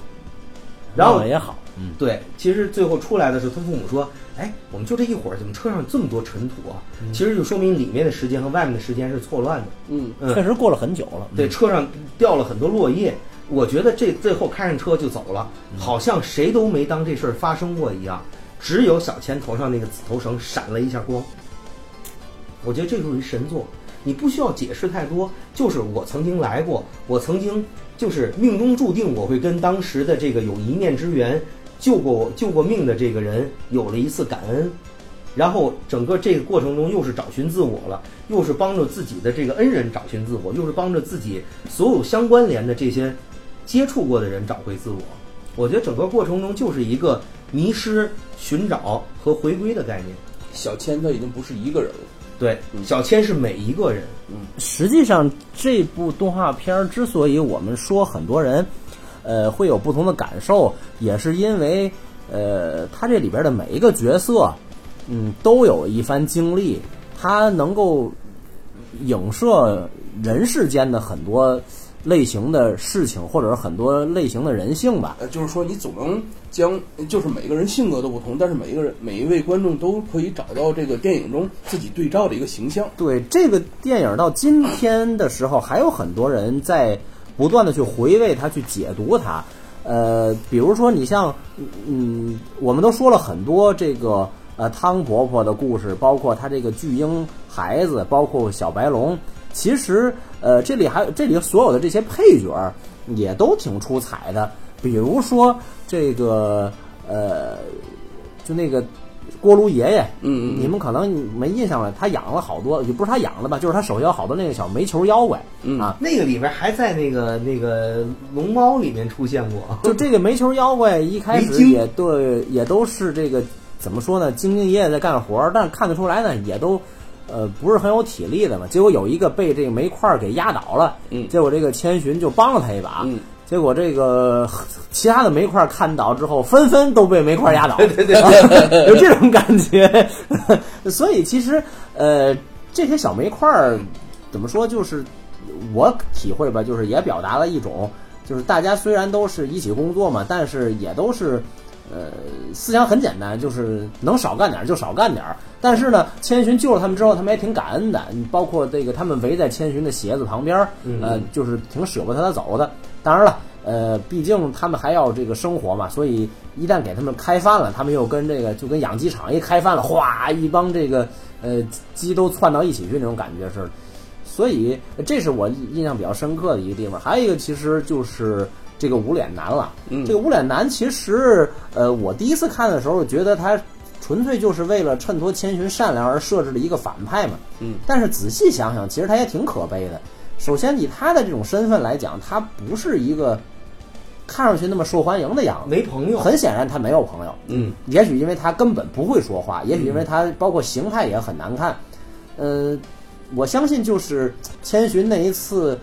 [0.94, 6.82] 然后也好，嗯，对，其实最后出来的时候，他父母说：“哎，我们就这一会儿，怎么车上这么多尘土啊？”
[7.14, 9.68] 其实就说明里面的时间和外面的时间是错乱的。
[9.90, 11.28] 嗯，嗯确实过了很久了。
[11.36, 11.88] 对，车上
[12.18, 13.14] 掉了很多落叶。
[13.50, 18.24] 我觉得这最后开上车就走了，好像谁都没当这事儿发生过一样，
[18.62, 21.22] 只有小千头上那个紫头绳闪了一下光。
[22.64, 23.68] 我觉得这属于神作，
[24.04, 27.66] 你不需要解释太多，就是我曾经来过，我曾经
[27.98, 31.42] 就是命中注定我会跟当时的这个有一面之缘、
[31.82, 34.72] 救过我救过命的这个人有了一次感恩，
[35.36, 43.14] 然后整个这个过程中又是找寻自我了，又是帮助自己的这个恩人找寻自我，又是帮着自己所有相关联的这些
[43.66, 44.98] 接触过的人找回自我。
[45.56, 47.20] 我觉得整个过程中就是一个
[47.52, 50.16] 迷失、寻找和回归的概念。
[50.54, 52.00] 小千他已经不是一个人了。
[52.38, 58.66] 对，小千是每一个人，嗯实际上，这部动画片儿之所以我们说很多人，
[59.24, 61.92] 呃，会有不同的感受，也是因为，
[62.32, 64.54] 呃，他这里边的每一个角色，
[65.08, 66.80] 嗯，都有一番经历，
[67.20, 68.12] 他能够
[69.06, 69.90] 影射
[70.24, 71.62] 人世间的很多
[72.04, 75.18] 类型的事情，或者是很多类型的人性吧。
[75.20, 82.90] 呃，就是说你总能将，就是每个人性格都不同，但是每一个人每一位观众都可以找到这个电影中自己对照的一个形象。
[82.98, 87.00] 对这个电影到今天的时候，还有很多人在
[87.38, 89.44] 不断的去回味它、去解读它。
[89.84, 91.34] 呃，比如说你像，
[91.88, 99.18] 嗯，我们都说了很多这个呃汤婆婆的故事，包括她这个巨婴孩子，包括小白龙。
[99.54, 102.74] 其实，呃，这里还有这里所有的这些配角儿
[103.16, 104.50] 也都挺出彩的。
[104.82, 105.56] 比如说
[105.88, 106.72] 这个
[107.08, 107.58] 呃，
[108.46, 108.84] 就那个
[109.42, 115.98] 锅炉爷爷，嗯嗯嗯你们可能没印象了，他养了好多，也不是他养的吧，就是他手下有好多那个小煤球妖怪、嗯啊。
[116.00, 119.62] 那个里边还在那个那个龙猫里面出现过。
[119.84, 123.42] 就这个煤球妖怪一开始也对，也都是这个
[123.80, 126.80] 怎么说呢，兢兢业业在干活，但是看得出来呢，也都
[127.28, 128.68] 呃不是很有体力的嘛。
[128.70, 133.20] 结果有一个被这个煤块给压倒了，嗯结果这个千寻就帮了他一把，嗯
[133.52, 134.50] 结果这个
[134.92, 140.10] 其他的煤块看倒之后，纷纷都被煤块压倒，对对对， 有这种感觉。
[140.86, 141.62] 所以其实
[141.94, 142.34] 呃，
[142.72, 143.78] 这些小煤块儿
[144.32, 145.04] 怎么说，就是
[145.74, 147.92] 我体会吧，就是也表达了一种，
[148.26, 151.44] 就是大家虽然都是一起工作嘛，但是也都是。
[151.94, 152.06] 呃，
[152.54, 155.36] 思想很简单，就是能少干点儿就少干点儿。
[155.60, 158.02] 但是呢，千寻救了他们之后，他们也挺感恩的。
[158.32, 160.70] 包括这个，他们围在千寻的鞋子旁边儿，
[161.02, 162.72] 呃，就是挺舍不得他走的。
[163.04, 171.08] 当然了，呃，毕竟他们还要这个生活嘛，所以一旦给他们开饭了，他们又跟这个就跟养鸡场一开饭了，哗，一帮这个
[171.42, 171.62] 呃
[171.94, 173.70] 鸡都窜到一起去那种感觉似的。
[174.24, 177.00] 所以这是我印象比较深刻的一个地方。
[177.00, 178.48] 还有一个其实就是
[178.80, 179.74] 这个无脸男了。
[179.90, 183.60] 嗯这个无脸男其实呃，我第一次看的时候觉得他
[184.00, 187.34] 纯粹就是为了衬托千寻善良而设置的一个反派嘛。
[187.60, 190.00] 嗯，但是仔细想想，其实他也挺可悲的。
[190.42, 193.40] 首先以他的这种身份来讲，他不是一个
[194.26, 195.70] 看上去那么受欢迎的样子。
[195.70, 201.78] 没朋友，很显然他没有朋友，嗯，也许因为他根本不会说话，也许因为他包括形态也很难看，
[202.38, 202.76] 呃，
[203.36, 205.78] 我相信就是千寻那一次，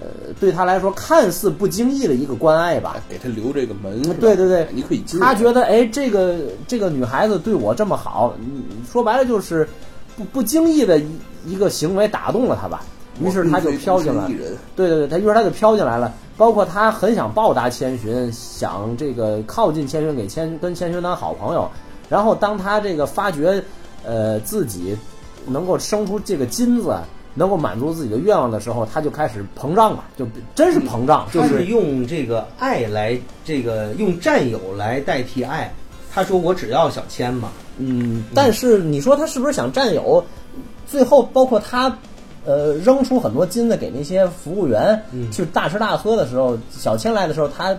[0.00, 0.06] 呃，
[0.38, 4.00] 对他来说看似不经意的一个关爱吧，给他留这个门。
[4.20, 5.18] 对对对你可以进。
[5.18, 6.36] 他觉得哎，这个
[6.68, 9.68] 这个女孩子对我这么好，嗯说白了就是
[10.16, 11.08] 不不经意的一
[11.44, 12.84] 一个行为打动了他吧，
[13.20, 14.26] 于是他就飘进来
[14.74, 16.12] 对对对，他于是他就飘进来了。
[16.36, 21.70] 包括他很想报答千寻，想这个靠近千寻，给千跟千寻当好朋友。
[22.08, 23.62] 然后当他这个发觉，
[24.04, 24.96] 呃，自己
[25.46, 26.94] 能够生出这个金子，
[27.34, 35.72] 能够满足自己的愿望的时候，他就开始膨胀了，就真是膨胀，就是用这个爱来这个用占有来代替爱。
[36.12, 40.24] 他说我只要小千嘛，嗯，但是你说他是不是想占有？
[40.86, 41.98] 最后包括他，
[42.46, 45.02] 呃，扔出很多金子给那些服务员、
[45.32, 47.76] 去大吃大喝的时候，小千来的时候，他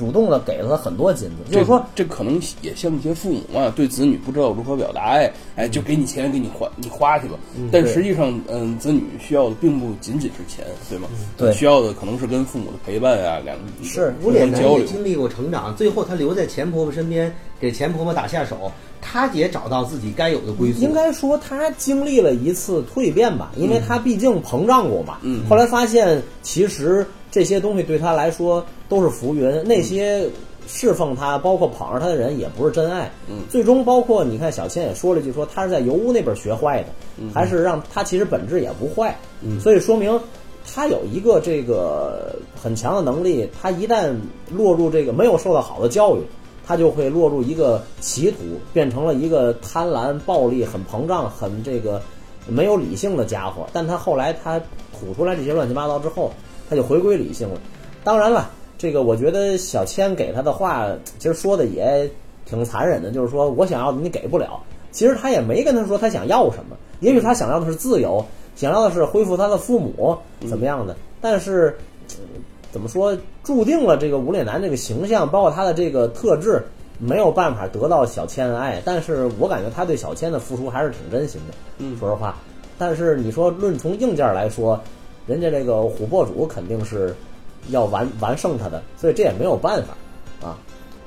[0.00, 7.34] 主动的给了他很多金子，就是说，这可能也像一些父母啊，对子女不知道如何表达爱，哎，就给你钱，给你花，你花去吧。
[7.70, 11.06] 但实际上，嗯，子女需要的并不仅仅是钱，对吗？
[11.36, 14.78] 对需要的可能是跟父母的陪伴啊，两个是无脸男交流。
[14.78, 18.72] 也经历过成长，最后他留在钱婆婆身边，给钱婆婆打下手，
[19.02, 20.80] 他也找到自己该有的归宿。
[20.80, 25.18] 应该说他经历了一次蜕变吧，因为他毕竟膨胀过嘛。
[25.20, 30.28] 嗯后来发现其实这些东西对他来说都是浮云，那些
[30.66, 33.10] 侍奉他，包括捧着他的人也不是真爱。
[33.28, 36.88] 嗯最终包括你看小千也说了一句说他是在油屋那边学坏的，
[37.34, 39.16] 还是让他其实本质也不坏。
[39.60, 40.20] 所以说明
[40.66, 44.14] 他有一个这个很强的能力，他一旦
[44.50, 46.20] 落入这个没有受到好的教育。
[46.62, 48.36] 他就会落入一个歧途，
[48.72, 52.00] 变成了一个贪婪、暴力、很膨胀、很这个
[52.46, 53.66] 没有理性的家伙。
[53.72, 54.60] 但他后来他
[54.92, 56.30] 吐出来这些乱七八糟之后，
[56.70, 57.60] 他就回归理性了。
[58.04, 58.48] 当然了，
[58.78, 60.86] 这个我觉得小千给他的话，
[61.18, 62.08] 其实说的也
[62.46, 64.60] 挺残忍的，就是说我想要的你给不了。
[64.92, 68.24] 其实他也没跟他说他想要什么，也许他想要的是自由，
[68.54, 70.16] 想要的是恢复他的父母
[70.48, 70.96] 怎么样的。
[71.20, 71.76] 但是、
[72.08, 72.14] 呃
[72.72, 76.62] 怎么说，注定了这个无脸男这个形象，包括他的这个特质，
[77.00, 78.80] 没有办法得到小千的爱。
[78.84, 82.36] 但是我感觉他对小千的付出还是挺真心的，嗯说实话。
[82.78, 84.80] 但是你说论从硬件来说，
[85.30, 87.14] 人家这个琥珀主肯定是
[87.68, 89.94] 要完完胜他的，所以这也没有办法
[90.44, 90.58] 啊。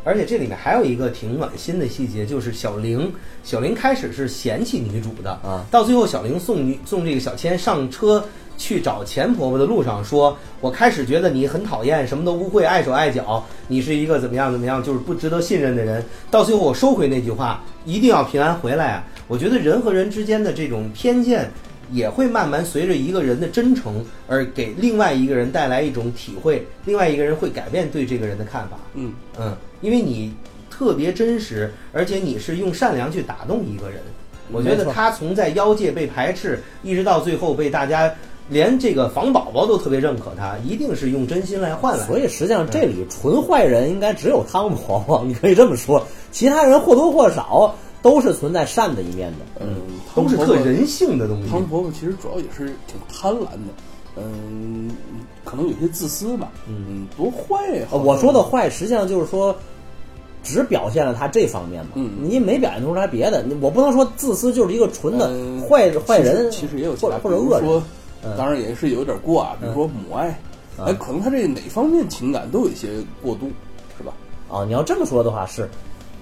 [0.05, 3.11] 而且这里面还有一个挺暖心的细节，就是小玲，
[3.43, 8.23] 小玲开始是嫌弃女主的啊，到最后小玲送女送这个小千上车
[8.57, 16.01] 去找钱婆婆的路上说，我开始觉得你很讨厌，什么都不会，碍手碍脚，你是一个怎么样怎么样，就是不值得信任的人。
[16.31, 19.03] 到最后我收回那句话，一定要平安回来啊！
[19.27, 21.51] 我觉得人和人之间的这种偏见。
[21.91, 28.77] 也会慢慢随着一个人的真诚而给另外一个人带来一种体会，另外一个人会改变对这个人的看法。
[28.93, 30.33] 嗯，嗯，因为你
[30.69, 33.99] 特别真实，而且你是用善良去打动一个人。
[34.51, 38.13] 我觉得他从在妖界被排斥，一直到最后被大家
[38.49, 42.05] 连这个房宝宝都特别认可他，一定是用真心来换来的。
[42.05, 47.73] 所以实际上这里纯坏人应该只有汤婆婆，你可以这么说，其他人或多或少
[48.03, 49.37] 都是存在善的一面的。
[49.61, 49.77] 嗯，
[50.13, 51.49] 都是特人性的东西。
[51.49, 53.73] 汤婆婆其实主要也是挺贪婪的，
[54.17, 54.91] 嗯，
[55.43, 59.55] 可能有些自私吧，嗯，多坏呀、呃我说的坏，实际上就是说，
[60.43, 63.43] 只表现了他这方面嘛，嗯你没表现出来别的。
[63.59, 67.67] 我不能说自私就是一个纯的嗯坏、坏人，其实其实也有或者或者说恶人。
[67.79, 67.83] 嗯
[68.37, 70.29] 当然也是有点过啊，比如说母爱，
[70.79, 72.87] 嗯哎，可能他这哪方面情感都有一些
[73.21, 73.51] 过度，
[73.97, 74.13] 是吧？
[74.49, 75.69] 啊，你要这么说的话是，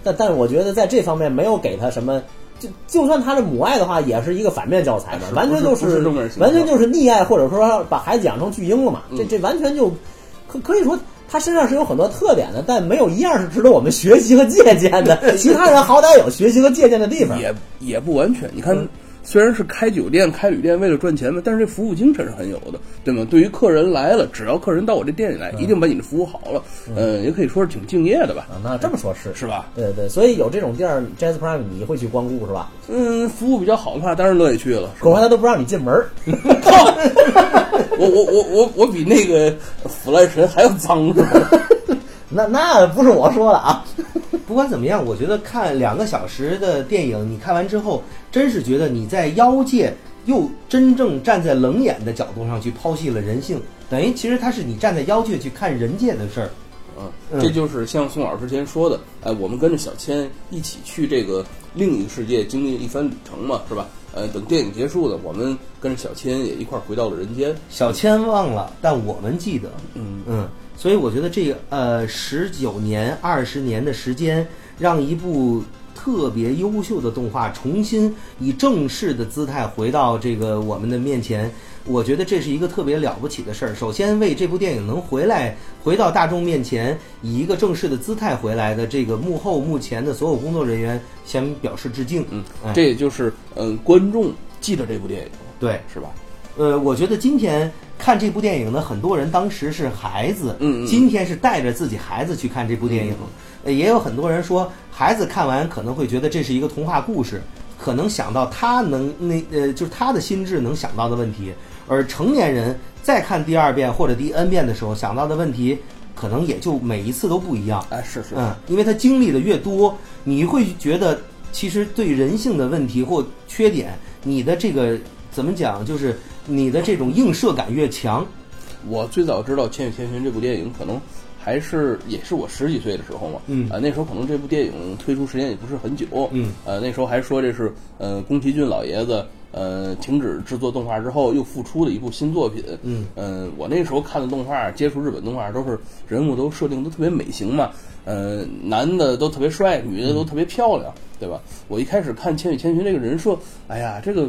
[0.04, 2.22] 但但是我觉得在这方面没有给他什么，
[2.60, 6.02] 就就算他是母爱的话，也是一个反面教材嘛，完全就不是
[6.40, 9.90] 完全就是溺爱，或者说把孩子养成巨婴了嘛，这嗯这完全就
[10.48, 11.00] 可可以说。
[11.34, 15.18] 他身上是有很多特点的，但没有一样是值得我们学习和借鉴的。
[15.40, 17.40] 其他人好歹有学习和借鉴的地方。
[17.40, 18.52] 也也不完全。
[18.54, 18.86] 你看，嗯
[19.24, 23.26] 虽然是开酒店、开旅店为了赚钱嘛，但是这服务精神是很有的，对吗？
[23.30, 26.62] 对于客人来了，只要客人到我这店里来，一定把你的服务好了，
[26.96, 29.70] 嗯，也可以说是挺敬业的吧，啊，那这么说是是吧？
[29.76, 32.72] 对对对，所以有这种店儿，Jazz Prime 你会去光顾是吧？
[32.90, 34.90] 嗯，服务比较好的话，当然乐意去了。
[35.00, 36.10] 恐怕他都不让你进门儿。
[37.98, 39.54] 我我我我我比那个
[39.88, 41.50] 腐烂神还要脏是吧？
[42.32, 43.86] 那那不是我说的啊，
[44.48, 48.02] 不管怎么样，我觉得看两个小时的电影，你看完之后，
[48.32, 49.94] 真是觉得你在妖界
[50.26, 56.50] 又真正站在冷眼的角度上去剖析了人性，等于其实它是你站在妖界去看人界的事儿。
[56.98, 63.88] 嗯，嗯这就是像宋老师之前说的，哎，我们跟着小千一起去这个另一个世界经历一番旅程嘛，是吧？
[64.14, 67.56] 呃，等电影结束了，我们跟着小千也一块儿回到了人间。
[67.70, 69.70] 小千忘了，但我们记得。
[69.94, 70.50] 嗯嗯，
[70.82, 74.48] 所以我觉得这个呃十九年、二十年的时间，
[74.80, 75.62] 让一部
[75.94, 81.52] 特别优秀的动画重新以正式的姿态回到这个我们的面前，
[81.86, 83.76] 我觉得这是一个特别了不起的事儿。
[83.76, 92.26] 首先为这部电影能回来回到大众面前，以一个正式的姿态回来的这个幕后幕前的所有工作人员，先表示致敬。
[92.32, 95.28] 嗯哎，这也就是嗯、观众记得这部电影，
[95.60, 95.80] 对。
[95.94, 96.10] 是吧？
[96.58, 97.72] 呃，我觉得今天
[98.02, 100.88] 看这部电影的很多人当时是孩子，嗯嗯。
[100.88, 103.14] 今天是带着自己孩子去看这部电影，
[103.64, 107.40] 呃也有很多人说孩子看完可能会觉得这是一个童话故事，
[107.78, 111.54] 可能想到他能那呃就是他的心智能想到的问题，
[111.88, 115.78] 而成年人再看第二遍或者第 n 遍的时候想到的问题，
[116.16, 117.86] 可能也就每一次都不一样。
[117.92, 121.22] 哎，是是，嗯，因为他经历的越多，你会觉得
[121.52, 124.98] 其实对人性的问题或缺点，你的这个
[125.32, 128.26] 怎么讲，就是你的这种映射感越强。
[128.90, 131.00] 我最早知道《千与千寻》这部电影，可能
[131.40, 133.40] 还是也是我十几岁的时候嘛。
[133.48, 136.06] 嗯啊、那时候可能这部电影推出时间也不是很久。
[136.32, 142.64] 嗯，呃，那时候还说这是呃宫崎骏老爷子呃停止制作动画之后又复出的一部新作品。
[142.82, 145.78] 嗯，呃，我那时候看的动画，接触日本动画都是
[146.08, 147.70] 人物都设定都特别美型嘛。
[148.04, 151.40] 呃，男的都特别帅，女的都特别漂亮，对吧？
[151.68, 153.38] 我一开始看《千与千寻》这个人设，
[153.68, 154.28] 哎呀，这个，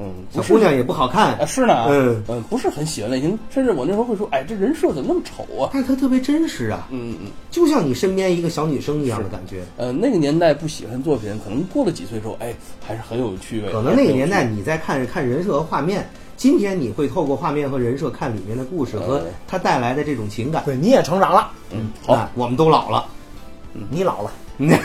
[0.00, 5.68] 嗯，小姑娘也不好看啊，，是呢，嗯嗯，不是很喜欢类型，甚至我那时候会说，哎，这人设怎么那么丑啊？
[5.74, 9.62] 但是她特别真实啊，嗯嗯，就像你身边一个小女生一样的感觉。
[9.76, 13.70] 呃，那个年代不喜欢作品，可能过了几岁之后，哎，还是很有趣味。
[13.70, 20.64] 可能那个年代你在看看人设和画面，今天你会透过画面和人设看里面的故事和嗯它带来的这种情感。
[20.64, 23.04] 对，你也成长了，嗯好，啊，我们都老了。
[23.74, 24.32] 嗯你老了，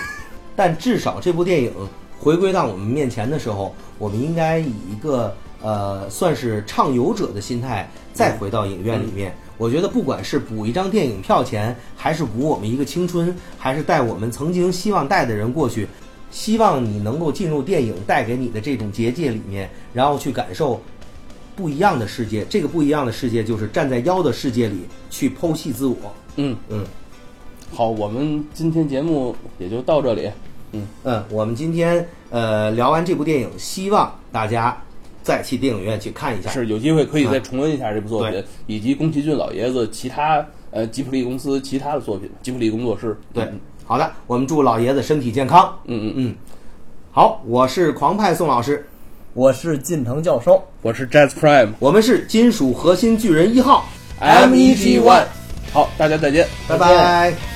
[0.55, 1.71] 但至少这部电影
[2.19, 9.35] 回归到我们面前的时候，我们应该以一个呃算是畅游者的心态再回到影院里面。
[9.57, 15.87] 我觉得不管是补一张电影票钱，还是补我们一个青春，还是带我们曾经希望带的人过去，
[16.29, 20.81] 希望你能够进入电影带给你的这种结界里面，然后去感受
[21.55, 22.45] 不一样的世界。
[22.49, 25.95] 这个不一样的世界就是站在妖的世界里去剖析自我。
[26.35, 26.85] 嗯嗯
[27.71, 30.29] 好，我们今天节目也就到这里。
[31.03, 34.77] 嗯，我们今天呃聊完这部电影，希望大家
[35.23, 36.49] 再去电影院去看一下。
[36.49, 37.39] 是有机会可以再啊。
[37.39, 38.45] 重温一下这部作品，对。
[38.67, 43.17] 以及宫崎骏老爷子其他呃吉卜力公司其他的作品，吉卜力工作室。
[43.33, 45.73] 对嗯，好的，我们祝老爷子身体健康。
[45.85, 46.35] 嗯嗯，嗯，
[47.11, 48.85] 好，我是狂派宋老师，
[49.33, 50.63] 我是近藤教授。
[50.81, 53.85] 我是 Jazz Prime 我们是金属核心巨人一号
[54.19, 55.25] ，M E G One，
[55.73, 56.47] 好，大家再见。
[56.67, 57.54] 拜拜